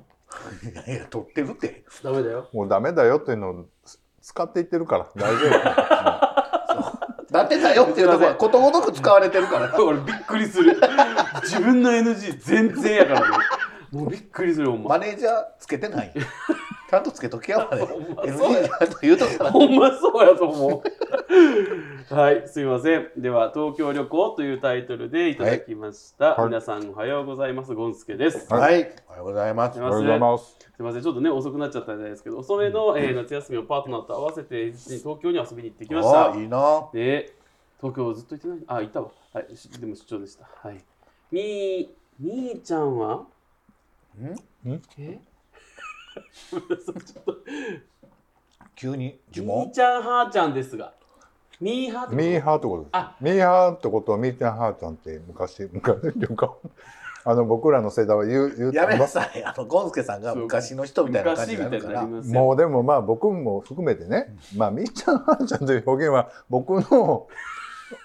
[0.63, 2.47] 今いやいや取ってるってダメだよ。
[2.53, 3.65] もうダメだよっていうのを
[4.21, 5.59] 使っていってるから大丈夫。
[7.33, 10.79] だってだよっていうところはことごとく使われてるから 俺びっくりする。
[11.43, 13.58] 自分の NG 全然やからね。
[13.91, 14.89] もうびっくりするほんま。
[14.89, 16.13] マネージャーつけてない
[16.89, 20.83] ちゃんとつけときやわね ほんま NG そうやちゃんと言うとかなほんまそうやと思
[22.09, 22.13] う。
[22.13, 23.11] はい、すいません。
[23.17, 26.33] では、東京旅行というタイトルでいただきました。
[26.35, 27.75] はい皆さんおはようございます。
[27.75, 28.51] ゴンスケです。
[28.51, 30.57] はいはいおはようございますおはようございます。
[30.59, 36.35] すみません、ちょっとね、遅くなっちゃったんですけど、遅めの、えー夏休みをパートナーと合わせて、東京に遊びに行ってきましたあ。
[36.35, 37.33] いいなで、
[37.79, 39.09] 東京ずっと行ってないあ、行ったわ。
[39.33, 40.49] はい、しでも出張でした。
[40.67, 40.83] はい。
[41.31, 41.87] みー、
[42.19, 43.25] みーちゃんは？
[44.17, 44.81] ん？
[44.97, 45.19] え？
[46.49, 46.63] ちょっ
[47.25, 47.37] と、
[48.75, 50.93] 急に呪みー文ちゃん、はーちゃんですが、
[51.61, 52.15] ミーハーってこと？
[52.15, 52.89] ミーハーってことです。
[52.93, 53.15] あ。
[53.21, 56.53] ミーハーってことはミーちゃんハーちゃんって昔昔っていうか
[57.25, 59.43] あの僕らの世代は言う言うやめなさい。
[59.43, 62.05] あのゴンスケさんが昔の人みたいな感じにになるから。
[62.05, 67.27] もうでもまあ僕も含めてね、まあみーちゃんはーちゃんという表現は僕の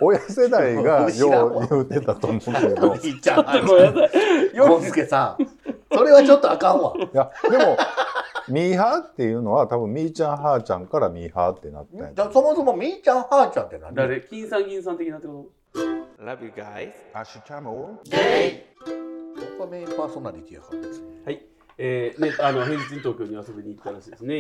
[0.01, 3.67] 親世代がよう 言うてたと思うけど、いいいじゃん。
[3.67, 4.15] ごめんなさ
[4.53, 4.57] い。
[4.57, 5.47] ゴンスケさん
[5.95, 6.95] それはちょっとあかんわ。
[7.13, 7.77] やでも
[8.49, 13.95] ミーハーっていうのは多分みーちゃんはーちゃんからミーハーってなったんやじゃあそもそもみーちゃんはーちゃんって何？
[13.95, 15.51] 誰金さん銀さん的なってこ
[16.21, 16.93] Love you guys.
[17.15, 21.47] アシチャモ僕はメインパーソナリティやから別にとはい。
[21.77, 24.35] えーね、あの平日に東京に遊びに行ったらしいですね。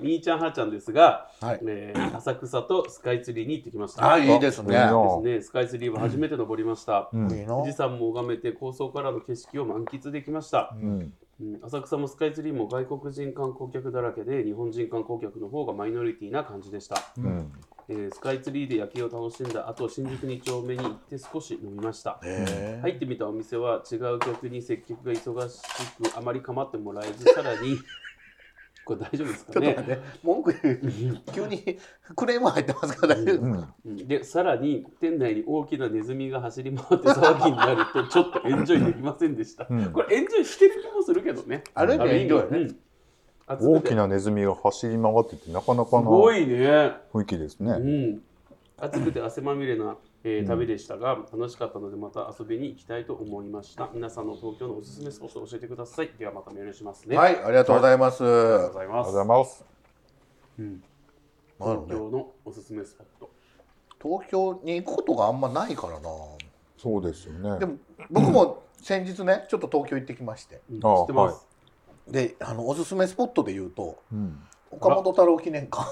[0.00, 1.60] みーちゃんはーちゃんですが、はい。
[1.66, 4.12] えー浅草とスカイツリーに行ってきました。
[4.12, 4.74] あいいですね。
[4.74, 7.08] ですね、スカイツリーは初めて登りました。
[7.12, 7.30] 富
[7.66, 11.12] 士山も拝めて高層からの景色を満喫できました、うん。
[11.40, 11.60] うん。
[11.64, 17.52] 浅草もスカイツリーも外国人観光客だらけで日本人観光客の方がマイノリティな感じでした、うん
[17.88, 22.18] えースカイツリーで夜景を楽しんだ後新宿2丁目に行って少し飲みました。
[22.22, 25.60] へ入ってみたお店は違う客に接客が忙し
[26.12, 27.78] くあまり構ってもらえずさらに
[28.84, 30.72] これ大丈夫ですちょかねっと待って文句言
[31.12, 31.78] う急に
[32.14, 33.96] クレーム入ってますから大丈夫うんうん。
[34.08, 39.92] でさらに店内に大きなネズミが走り回って騒ぎになるとちょっとエンジョイできませんでした、うん。
[39.92, 41.64] これエンジョイしてる気もするけどね。
[41.74, 42.58] ある意味エンジョイね。
[42.58, 42.76] うん
[43.46, 47.72] 大きなネズミが走り回っててなかなかなすごいね雰囲気ですね。
[47.72, 48.22] うん、
[48.78, 53.90] 暑くて汗まみれな、えーうん旅でしたが、楽しかったのでまた遊びに行きたいと思いました。
[53.92, 56.10] 皆さんの東京のおすすめスポットを教えてください。
[56.18, 58.96] ではまたメールしますね。、はいいありがとうございます、ありがとうございます。
[58.96, 59.64] ありがとうございます。
[60.58, 60.82] うん、なる
[61.58, 63.30] ほどね東京のおすすめスポット。
[64.02, 66.08] 東京に行くことがあんまないからな
[66.78, 67.58] そうですよね。
[67.58, 67.76] でも
[68.10, 71.46] 僕も先日ねちょっと東京行ってきましてうん知あってます。
[72.08, 74.38] であのおすすめスポットで言うとうん、
[74.70, 75.84] 岡本太郎記念館。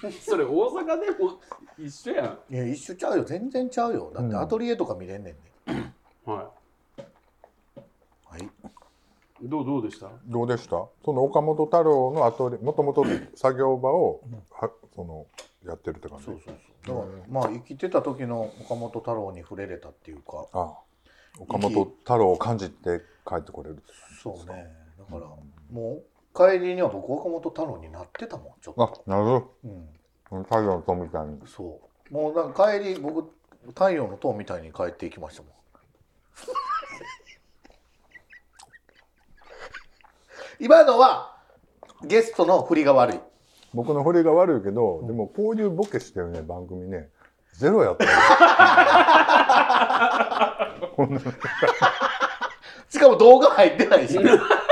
[0.22, 1.38] それ大阪でも
[1.78, 2.54] 一緒やん。
[2.54, 3.24] いや一緒ちゃうよ。
[3.24, 4.10] 全然ちゃうよ。
[4.14, 4.40] だってうん。
[4.40, 5.32] アトリエとか見れんね
[5.66, 6.50] んね、は
[8.24, 8.42] はい。
[8.44, 8.48] い。
[9.42, 10.10] どうどうでした？
[10.26, 10.84] どうでした？
[11.04, 15.26] その岡本太郎のアトリもともと作業場をはその
[15.66, 16.24] やってるって感じ？
[16.24, 16.54] そうそう
[16.86, 16.96] そう。
[16.96, 20.46] だからまあ生きてた時の岡本太郎に触れれたっていうか。
[20.52, 20.74] あ
[21.38, 24.64] 岡本太郎を感じて帰ってこれるってそうね。
[24.64, 25.26] だから
[25.70, 29.86] もう帰りには僕岡本太郎になってたもんちょっあと、なるほうん、
[30.30, 31.40] ど太陽の塔みたいに。
[31.46, 32.14] そう。
[32.14, 33.30] もうなんか帰り僕
[33.68, 35.52] 太陽の塔みたいに帰っていきましたもん。
[40.58, 41.36] 今のは
[42.04, 43.20] ゲストの振りが悪い。
[43.72, 47.08] 僕の振りが悪いけど、でもこういうボケしてるね番組ね。
[47.54, 48.06] ゼロやった
[52.88, 54.18] しかも動画入ってないし、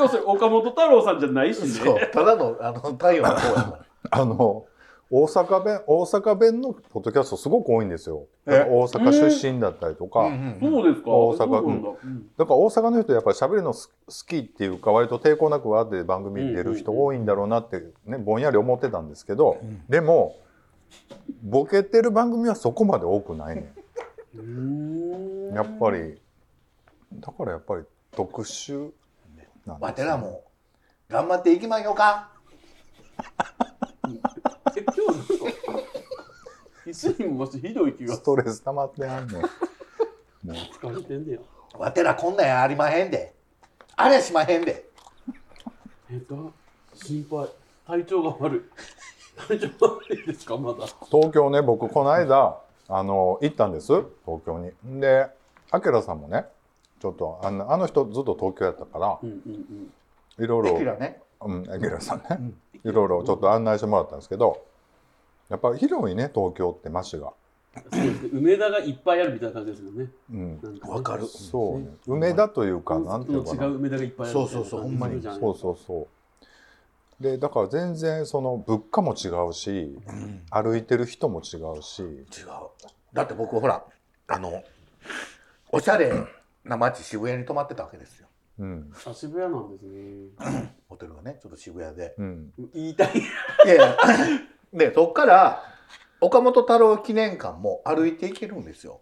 [0.00, 2.10] 岡本太郎さんじゃないしね。
[2.12, 3.86] ただのあの太陽の塔やから。
[4.10, 4.66] あの
[5.08, 8.26] 大阪弁大阪弁のポッドキャストすごく多いんですよ。
[8.46, 8.66] え？
[8.68, 10.28] 大阪出身だったりとか、
[10.60, 11.10] そうですか？
[11.10, 11.88] 大阪そうなんだ。
[11.90, 12.30] うん。
[12.36, 20.34] だから大阪の人やっぱり喋るのす好きっていうか割と抵抗なくわーって番組に出る人多いんだろうなってねぼんやり思ってたんですけど、でも
[21.44, 23.72] ボケてる番組はそこまで多くないね。
[25.54, 26.20] やっぱり
[27.20, 28.90] だからやっぱり特殊
[29.66, 30.44] わてらも
[31.08, 32.30] 頑張っていきましょうか
[34.76, 35.16] え今日なん。
[35.16, 35.82] か
[36.86, 38.14] 一緒にもしひどい気が。
[38.14, 39.42] ストレス溜まってあんねん。
[39.42, 39.48] も
[40.48, 40.52] う。
[40.52, 41.38] 疲れてんねや。
[41.78, 43.34] わてらこんなんやありまへんで。
[43.96, 44.88] あれしまへんで。
[46.10, 46.52] えっと
[46.94, 47.48] 心配。
[47.86, 48.60] 体調が悪い。
[49.48, 50.86] 体調悪いですかまだ。
[51.10, 53.86] 東京ね僕この間あの行ったんです。
[54.24, 55.00] 東京に。
[55.00, 55.26] で
[55.72, 56.44] あけらさんもね
[57.00, 59.40] ちょっとあのあの人ずっと東京やったからうんうん
[60.38, 60.44] うん。
[60.44, 61.20] いろいろテキラね。
[61.40, 62.52] うん、アキラさんね、
[62.84, 64.64] いろいろちょっと案内してもらったんですけど、
[65.48, 67.32] やっぱ広いね、東京って街が。
[67.92, 68.30] そうですね。
[68.32, 70.10] 梅田がいっぱいあるみたいな感じですもんね。
[70.32, 70.36] う
[70.98, 71.26] ん、かる。
[71.26, 73.76] そうね、梅田というか、なんていう違う。
[73.76, 75.22] 梅田がいっぱいあるそうそうそうほんまに。
[75.22, 76.08] そうそうそ
[77.20, 77.22] う。
[77.22, 79.98] で、だから全然その物価も違うし、
[80.50, 82.24] 歩いてる人も違うし、違う。
[83.12, 83.84] だって僕ほら
[84.28, 84.62] あの
[85.70, 86.12] おしゃれ
[86.68, 88.28] な街渋谷に泊まってたわけですよ。
[88.58, 90.72] うん、あ渋谷なんですね。
[90.88, 92.14] ホテルがねちょっと渋谷で。
[92.18, 93.12] うん、言いたい。
[93.64, 93.96] いやいや。
[94.72, 95.62] でそっから
[96.20, 99.00] 岡本太郎記念館も歩いて行けるんですよ。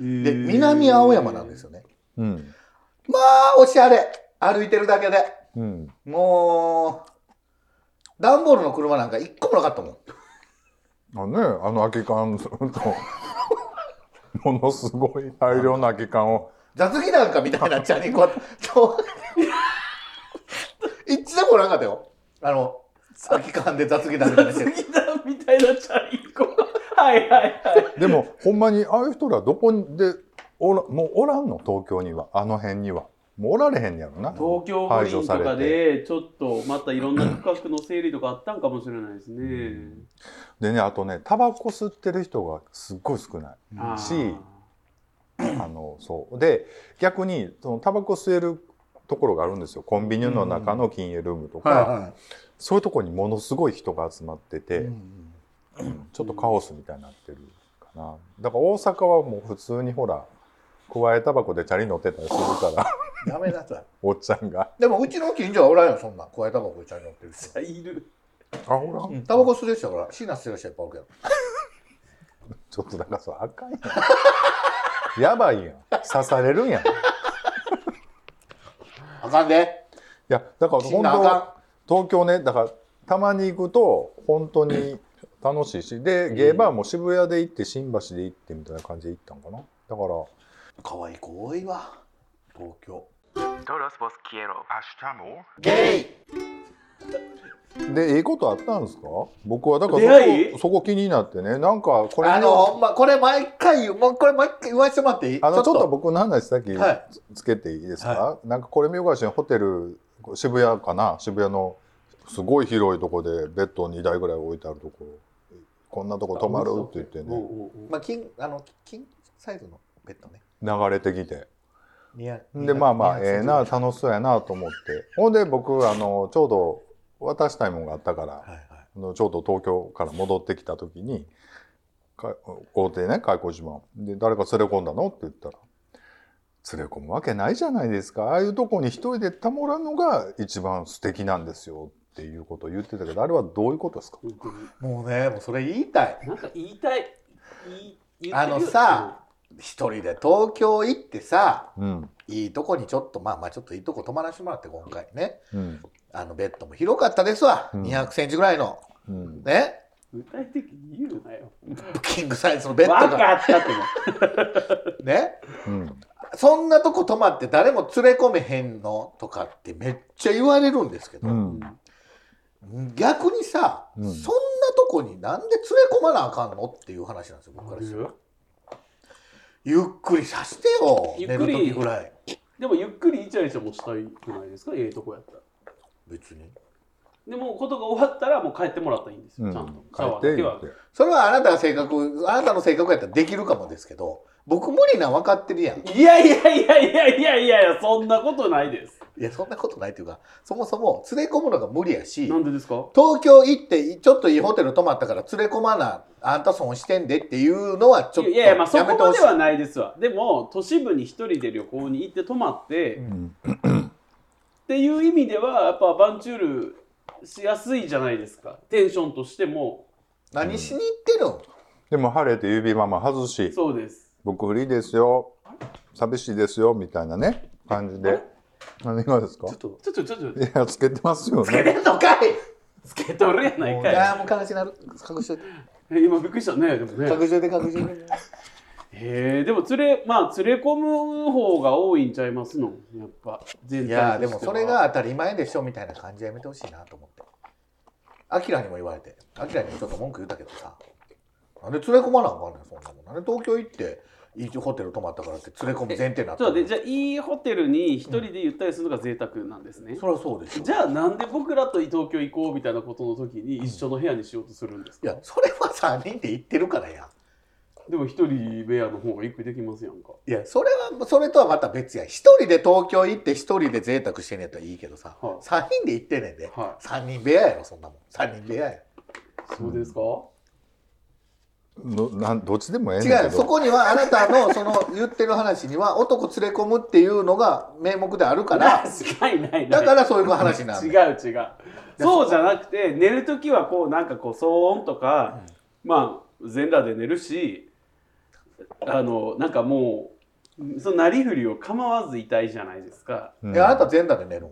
[0.00, 1.82] で南青山なんですよね。
[2.16, 2.54] うん、
[3.08, 4.06] まあおしゃれ。
[4.40, 5.24] 歩いてるだけで。
[5.56, 5.88] うん。
[6.04, 7.14] もう
[8.20, 9.96] 段ボールの車なんか一個もなかったもん。
[11.16, 12.50] あね、あの空き缶と、
[14.42, 18.28] ものすごい大量の空き缶を、雑技なんかみたいなチャリンコ
[21.06, 22.08] 一度もなかったよ。
[22.42, 22.80] あの
[23.28, 26.44] 空き缶で雑技なんかしてるギターみたいなチャリンコ
[26.96, 27.48] はいはいは
[27.96, 28.00] い。
[28.00, 30.14] でもほんまにああいう人らどこで
[30.58, 31.58] おらもうおらんの？
[31.58, 32.28] 東京には。
[32.32, 33.06] あの辺には。
[33.36, 34.32] もうおられへんやろな。
[34.32, 39.90] 東京五輪とかでちょっとまたいろんな区画の整理とかあったんかもしれないですね。
[40.60, 43.56] でねあとねタバコ吸ってる人がすっごい少な
[43.96, 44.36] いし
[45.38, 46.38] あのそう。
[46.38, 46.66] で
[46.98, 48.64] 逆にそのタバコ吸える
[49.06, 49.82] ところがあるんですよ。
[49.82, 52.12] コンビニの中の禁煙ルームとか、は
[52.58, 56.06] そういうところにものすごい人が集まってて、い、うん。
[56.12, 57.38] ちょっとカオスみたいになってる
[57.80, 58.14] かな。
[58.40, 60.24] だから大阪はもう普通にほら
[60.92, 62.86] 加えタバコでチャリ乗ってたりするから。
[63.34, 63.84] やめなさい。
[64.02, 64.70] おっちゃんが。
[64.78, 67.60] でもうちの近所はおらんよそんな加えタバコでチャリ乗ってる人。
[67.60, 68.06] いる。
[68.52, 69.24] あほら、うん。
[69.24, 71.04] タバコ吸う人だからシーナ吸う人いっぱいおる
[72.70, 73.80] ちょっとだからそれあかんやん
[75.18, 75.74] やばいやん。
[75.90, 76.82] 刺されるんやん。
[79.22, 79.84] あかんで。
[80.28, 81.54] やだから本当
[81.86, 82.70] 東京ねだから
[83.06, 84.98] たまに行くと本当に
[85.42, 86.02] 楽しいし。
[86.02, 89.58] でゲーバーも渋谷で行って新橋で行ってみたいな感じで行ったんかな。
[89.58, 90.24] だから。
[90.82, 91.98] 可愛い子多いわ。
[92.56, 93.04] 東京。
[93.34, 94.64] Todos vos quiero.
[95.60, 96.06] ゲイ
[97.94, 99.08] でいいことあったんですか？
[99.44, 101.58] 僕はだからそこそこ気になってね。
[101.58, 105.38] なんかこれあのほんまこれ毎回もうこれ毎回言わせてもらっていい？
[105.42, 105.88] あのちょっと。
[105.88, 107.04] 僕の話さっきはい。
[107.10, 109.98] つつけていいですか、なんかこれ見よがしにホテル
[110.34, 111.16] 渋谷かな？
[111.18, 111.76] 渋谷の
[112.28, 114.92] すごい広いとこでベッド2台ぐらい置いてあるとこ。
[115.90, 117.58] こんなとこ泊まるって言ってね。
[117.88, 119.04] まあ、キンあのキン
[119.38, 120.40] サイズのベッドね。
[120.62, 121.46] 流れてきて。
[122.54, 124.76] でまあまあええなはい楽しそうやなと思って。
[125.16, 126.82] ほんで僕あのちょうど
[127.24, 131.26] 渡したいもんがあったからはいあのちょうど東京から戻ってきた時に
[132.16, 132.36] か
[132.74, 133.82] 大手ね開港島。
[133.96, 135.08] で誰か連れ込んだの？
[135.08, 135.58] って言ったら
[136.72, 138.26] 連れ込むわけないじゃないですか。
[138.26, 144.18] ああいうとこに一人でたもらうのが一番素敵なんですよっていうことを言ってたけどあれはどういうことですか？
[144.80, 146.18] もうねもうそれ言いたい。
[146.24, 147.04] なんか言いたい。
[148.32, 149.23] あのさ
[149.58, 152.10] 一人で東京行ってさうん。
[152.26, 155.40] いいとこにちょっとまあまあちょっといいとこ泊まらせてもらって今回ね。
[155.52, 155.82] うん。
[156.12, 157.82] あのベッドも広かったですわ、うん。
[157.82, 158.80] 200センチぐらいの。
[159.08, 159.42] うん。
[159.42, 159.80] ね？
[160.12, 161.50] 具体的に言うなよ。
[162.02, 163.36] キングサイズのベッ分ドが。
[163.36, 165.32] かったってもね？
[165.66, 166.00] うん。
[166.36, 171.60] そんなとこ泊まって誰も連れ込めへんのとかってめっちゃ言われるんですけど、うん。
[172.94, 174.14] 逆にさ、うん。
[174.14, 174.40] そんな
[174.76, 175.66] とこになんで連れ
[175.98, 178.08] 込まなあかんのっていう話なんですよ僕からしたら
[179.64, 181.54] ゆっくりさせてよゆっくり。
[181.54, 182.12] 寝る時ぐらい。
[182.58, 185.38] でもゆっくりイチャイチャもしたいくないですかええとこやったら。
[186.06, 186.44] 別に。
[187.26, 189.52] でもことが終わったらもう帰ってもらったらいいんですよ、うん。
[189.52, 189.72] ちゃんと。
[189.72, 190.60] シ帰ャワーだけは。
[190.92, 195.80] それはあなたが性格あなたの性格やったらできるかもですけど僕無理なん分かってるやん。
[195.80, 202.86] いやいやいやいやいやいやそんなことないですいやそんなことないっていうかそもそも連れ込むのが無理やしなんでですか？
[202.94, 209.94] 東京行ってちょっといいホテル泊まったから連れ込まなあんた損してんでっていうのはちょっといやいやまあそこまではないですわ。
[210.00, 213.36] でも都市部に一人で旅行に行って泊まって、うん。
[213.44, 216.76] っていう意味ではやっぱアバンチュール
[217.24, 218.58] しやすいじゃないですか。
[218.68, 219.86] テンションとしても。
[220.32, 221.38] 何しに行ってるん？
[221.90, 223.52] でも晴れて指輪も外し。
[223.52, 224.10] そうです。
[224.24, 225.34] 僕フリーですよ。
[225.94, 226.74] 寂しいですよ。
[226.74, 227.50] みたいなね。
[227.68, 228.20] 感じで
[228.84, 229.48] 何がですか？
[229.48, 230.40] ちょっとちょっとちょっと。
[230.40, 232.18] いやつけてますよつけねてんのかい！
[232.84, 233.92] つけとるやないかい。
[233.92, 234.74] いやもう悲しなる。
[234.82, 235.42] 隠しといて。
[235.90, 237.10] え今びっくりしたねでもね。
[237.10, 238.06] 隠しといて隠しといて。
[238.96, 242.72] へえでも連れまあ連れ込む方が多いんちゃいますの？
[242.96, 244.52] やっぱ全い体やでもとしては。
[244.52, 247.22] それが当たり前でしょみたいな感じやめてほしいなと思って。
[248.28, 249.16] アキラにも言われて。
[249.36, 250.74] アキラにもちょっと文句言ったけどさ。
[251.62, 253.04] なんで連れ込まなあかんねんそんなもん。
[253.06, 254.02] なんで東京行って
[254.36, 267.08] いいホテル泊まったからって連れ込む前提になってじゃあいいホテルに一人でゆったりするのが贅沢なんですね、そりゃそうでしょじゃあなんで僕らと東京行こうみたいなことの時に一緒の部屋にしようとするんですか、いやそれは3人で行ってるからや。
[267.88, 270.14] でも一人部屋の方がゆっくりできますやんか。
[270.26, 272.04] いやそれはそれとはまた別や。
[272.06, 275.34] 一人で東京行って一人で贅沢してんねやったらいいけどさ、はい。
[275.44, 277.98] 3人で行ってんねんで、は3人部屋やろそんなもん。
[278.10, 278.78] 3人部屋や。
[279.58, 280.00] そうですか、
[281.82, 283.24] のなんどっちでもええ違うけど。
[283.24, 283.30] よ。
[283.30, 288.84] そこにはあなたの その言ってる話には男連れ込むっていうのが名目であるから。
[289.20, 289.58] ないないな。
[289.58, 291.48] いだからそういう話なん違うだ違う。
[291.98, 292.28] そう。
[292.28, 295.40] じゃなくて寝る時はこうなんかこう騒音とか、
[295.82, 297.70] まあ全裸で寝るし
[298.86, 300.10] あのなんかも
[300.58, 303.32] うそのなりふりを構わずいたいじゃないですか。
[303.42, 303.54] うん。
[303.54, 304.50] いやあなた全裸で寝るん。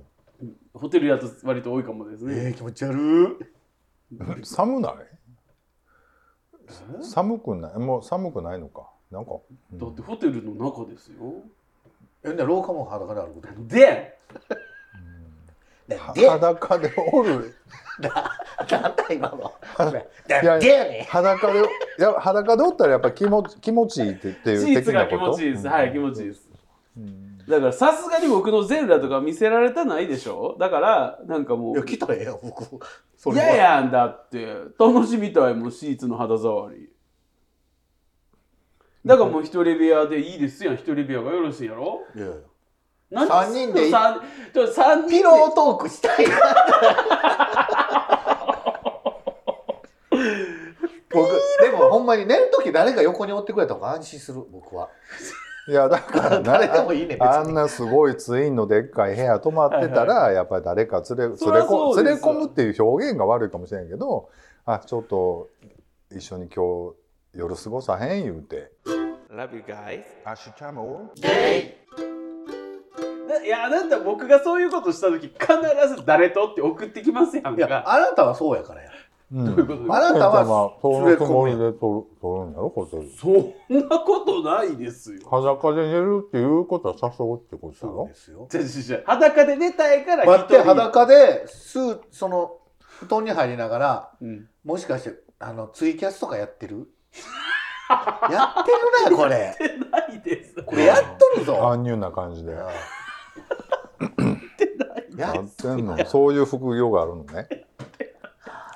[0.75, 4.43] ホテルやと割と多いかもですね、えー、気持ち悪い。
[4.43, 4.93] 寒ない？
[7.03, 7.79] 寒くない？
[7.79, 8.89] もう寒くないのか。
[9.11, 9.33] なんか、
[9.73, 9.79] うん。
[9.79, 11.35] だってホテルの中ですよ。
[12.25, 14.13] えね廊下も裸で歩くとはで
[16.19, 17.55] 裸でおる。
[17.99, 18.09] な
[18.89, 19.53] んだ今の
[20.29, 21.59] いや裸で
[21.99, 26.49] いや裸でおったらやっぱ気持ち気持ちいいってっていうシーツが気的なこと持ちいいです、はい気持ちいいです。
[26.97, 30.57] うんだからさすがに僕の全裸とか見せられたないでしょ？
[30.59, 32.65] だからなんかもいうや来たらええやん僕。
[33.17, 34.47] それ嫌はやんだって。
[34.79, 36.89] 楽しみたいもんシーツの肌触り。
[39.05, 41.33] だからもう一人部屋でいいですやん一人部屋が。
[41.33, 42.03] よろしいやろ？
[42.15, 42.35] いやいや。
[43.11, 43.93] 何三人でいい。
[43.93, 46.37] 人でピロートークしたいな。
[51.11, 51.29] 僕
[51.61, 54.89] でもほんまに寝る時誰か横におってくれた方が安心する僕は
[55.69, 61.61] いやだからな誰でもいいねあんなすごいツインのでっかい部屋泊まってたら、やっぱり誰か連れ連れ連れ
[62.21, 64.29] 込むっていう表現が悪いかもしれんけど
[64.65, 65.49] あちょっと
[66.11, 66.93] 一緒に今
[67.33, 68.73] 日夜過ごさへん言うて。
[69.33, 70.03] Love you guys.
[70.25, 71.11] アシュチャム
[73.45, 75.39] いやだって僕がそういうことした時必
[75.97, 78.92] ず誰とって送ってきますやんいやかあなたはそうやからや
[79.33, 79.45] うん。
[79.47, 83.09] どういうことあなたはそのつもりで撮る撮るんやろホテル。
[83.19, 85.21] そんなことないですよ。
[85.29, 88.49] 裸で寝るっていうことは誘うってことだそうろですよ。
[88.53, 94.49] 違う違う違う裸で寝たいから待って裸でスーその布団に入りながらうん。
[94.65, 96.89] もしかしてあのツイキャスとかやってる？
[98.31, 98.71] やって
[99.09, 99.55] るなこれ。
[99.91, 100.63] ないです。
[100.63, 100.99] これやっ
[101.35, 101.69] とるぞ。
[101.71, 102.53] 安入な感じで。
[102.53, 102.69] や
[105.17, 106.05] やってんの？
[106.07, 107.47] そういう副業があるのね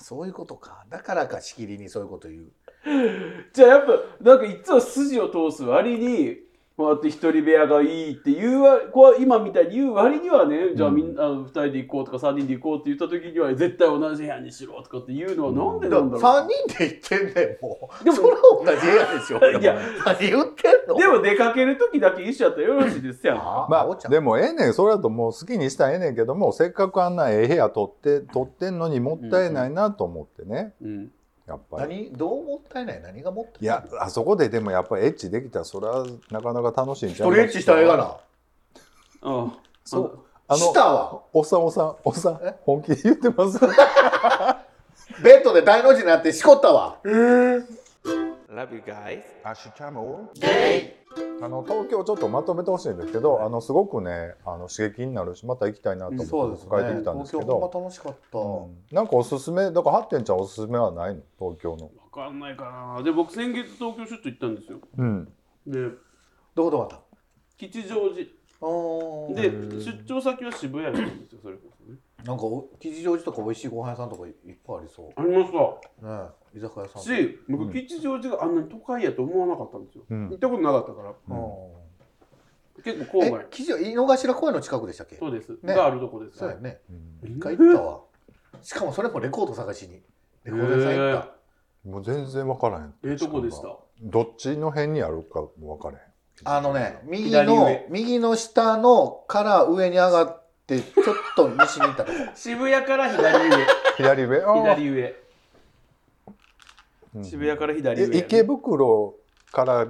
[0.07, 0.85] そういうことか。
[0.89, 2.53] だからかしきりにそういうこと言う。
[3.53, 6.46] じゃあやっぱなんかいつも筋を通す割に
[6.77, 16.23] こうやって一人部屋がいいっていうわこう今みたいに言う割にはねじゃあみんな二人で行こうとか三人で行こうって言った時には絶対同じ部屋にしろとかっていうのはなんでだなんだろう。
[16.23, 18.05] 3人で行ってんねんもう。
[18.05, 19.81] でもそれは同じ部屋でしょいや。
[20.05, 20.97] 何言ってんの？
[20.97, 23.37] でも出かける時だけ一緒やったらよろしいですやん。
[23.39, 30.75] あまおちゃんあでもええねんそれだともう好きにしたらええねんけどもせっかくあんなええ部屋取って取ってんのにもったいないなと思ってね。
[30.83, 31.11] うん
[31.47, 32.11] やっぱり。
[32.11, 32.17] 何？
[32.17, 33.03] どうもったいない。
[33.03, 33.63] 何がもったいない？
[33.63, 38.03] いやあそこででもやっぱりエッチできたらそれはなかなか楽しいんちゃうストレッチしたらええがな。
[38.05, 38.19] あ
[39.23, 39.53] あ
[39.85, 40.19] そう。
[40.49, 41.23] あのしたわ。
[41.33, 42.55] おっさんおっさんおっさんえ？
[42.63, 43.59] 本気で言ってます？
[45.23, 46.99] ベッドで大の字になってしこったわ
[48.57, 49.21] Love you guys.
[51.43, 58.79] あの東京ちょっとまとめてほしいんですけどあのすごくねあの刺激になるしまた行きたいなとそうです思って書いてきたんですけ東京ほんど、ま楽しかった、うん。
[58.91, 61.21] なんかおすすめだからハッテンちゃんおすすめはないの？
[61.39, 61.91] 東京の。
[62.11, 63.03] 分かんないかな。
[63.03, 64.81] で僕先月東京出張行ったんですよ。
[64.97, 65.29] うん。
[65.67, 65.91] で
[66.55, 67.01] どこどこだっ
[67.59, 68.25] 吉祥寺。
[68.25, 69.35] たおー。
[69.35, 71.99] で出張先は渋谷なんですよそれこそね。
[72.25, 74.33] なんかお吉祥寺とか美味しいご飯屋さんとかいっ
[74.67, 75.59] ぱいありそありました。
[76.03, 80.29] うね居酒屋さんし僕吉祥寺があんなに都会やと思わなかったんですよ、うん。
[80.31, 81.11] 行ったことなかったから。
[81.11, 82.83] うん。
[82.83, 85.17] 結構郊え外吉祥井の頭公園の近くでしたっけ？
[85.17, 85.75] そうです、ね。
[85.75, 86.81] があるとこですそうやね。
[87.23, 87.37] うん。
[87.37, 88.01] 一回行ったわ。
[88.63, 90.01] しかもそれもレコード探しに。
[90.45, 91.91] レコード屋さん行った。
[91.91, 92.95] もう全然分からへん。
[93.05, 93.77] ええとこでした？
[94.03, 96.05] どっちの辺にあるかも分からへん。
[96.45, 97.87] あのね右左の上。
[97.91, 102.19] 右の下のから上に上がってちょっと西に行ったとこ。
[102.35, 103.67] 渋谷から左上。
[103.97, 104.41] 左上？
[104.41, 105.11] 左上。
[105.11, 105.26] うん
[107.25, 109.15] 渋谷から左上え池袋
[109.53, 109.87] から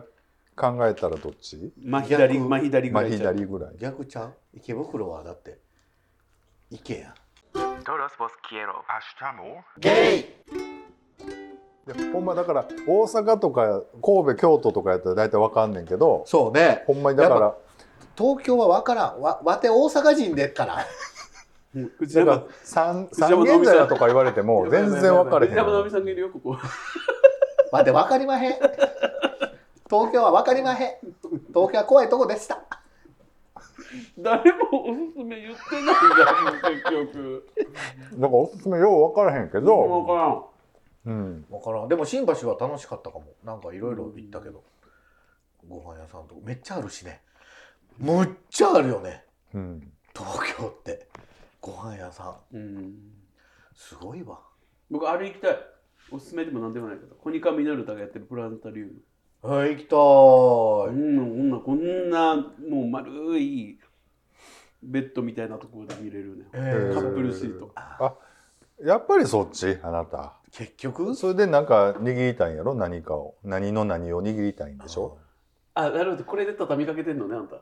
[0.57, 1.73] 考えたらどっち？
[1.77, 2.49] 真左逆？
[2.49, 3.35] 真左ぐ真らいちゃう。
[3.35, 3.75] 左ぐらい。
[3.79, 4.35] 逆ちゃう？
[4.55, 5.59] 池袋はだって
[6.71, 7.15] 池や.
[9.79, 10.21] ゲイ！
[10.21, 10.25] い
[11.87, 16.83] やほんまだから大阪とか神戸京都とかやったら大体分かんねんけどそうね。
[16.87, 17.55] ほんまにだかやら
[18.17, 19.21] 東京は分からん。
[19.21, 20.87] わわて大阪人でっから
[22.15, 25.53] だか三三軒茶屋とか言われても全然分かれへん。
[25.53, 26.57] 藤山直美さんがいるよここ。
[27.73, 28.53] 待って分かりまへん。
[29.89, 30.91] 東京は分かりまへん。
[31.49, 32.63] 東京は怖いとこでした。
[34.19, 37.49] 誰もおすすめ言ってないじゃん結局。
[38.15, 40.45] だからおすすめよう分からへんけ分ど、からん。
[41.07, 41.89] うん、分からん。
[41.89, 43.27] でも新橋は楽しかったかも。
[43.45, 44.65] なんかいろいろ行ったけど、
[45.69, 46.41] ご飯屋さんとか。
[46.43, 47.21] めっちゃあるしね。
[47.99, 49.25] むっちゃあるよね。
[49.55, 51.07] うん、東京って
[51.67, 52.57] ご飯屋さん。
[52.57, 52.95] うん。
[53.75, 54.39] すごいわ。
[54.89, 55.57] 僕あれ行きたい。
[56.13, 57.17] おすすめでもなんでもないけど。
[57.17, 58.93] コニカミノルタがやってるプラネタリウム。
[59.43, 59.97] はい行きた
[60.93, 60.97] い。
[60.97, 63.81] んなこんなこんなもう丸い
[64.81, 66.45] ベッドみたいなところで見れるね。
[66.55, 67.73] えカップルシート。
[68.85, 69.77] やっぱりそっち？
[69.83, 70.35] あなた。
[70.53, 71.17] 結局？
[71.17, 72.75] それでなんか握りたいんやろ？
[72.75, 73.35] 何かを。
[73.43, 75.19] 何の何を握りたいんでしょ、
[75.75, 76.25] あなるほど。
[76.25, 77.57] これで畳みかけてんのねあんた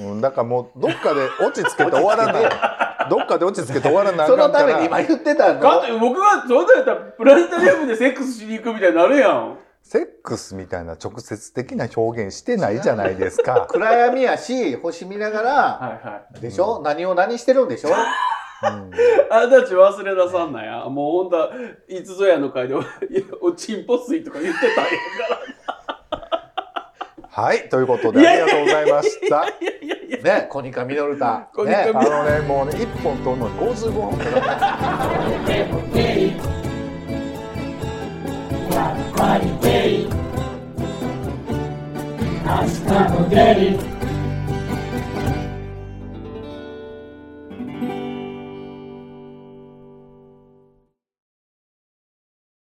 [0.00, 2.50] うん、だからもうどっかでオチつけて終わらない。
[3.08, 5.60] どっかでオチつけて終わらないそのために今言ってたの。
[5.60, 9.58] だって僕がそうだったらプラネタリウムでセックスしに行くみたいになるやん。
[9.82, 13.66] セックスみたいな直接的な表現してないじゃないですか。
[13.70, 16.40] 暗闇やし星見ながらはいはい。
[16.40, 17.88] でしょ、何を何してるんでしょ？
[17.88, 17.92] う
[18.66, 18.90] ん。
[19.30, 20.84] あんたち忘れ出さんなや。
[20.86, 21.50] もうほんと
[21.88, 22.82] いつぞやの会でいや
[23.40, 24.86] おちんぽ水とか言ってたんやか
[25.30, 25.57] ら
[27.40, 29.46] はい、ということでありがとうございました。
[30.24, 34.68] ねコニカミノルタねあのね、もうね、1本取るのに55分かかった。
[42.48, 43.87] Hasta Spaghetti.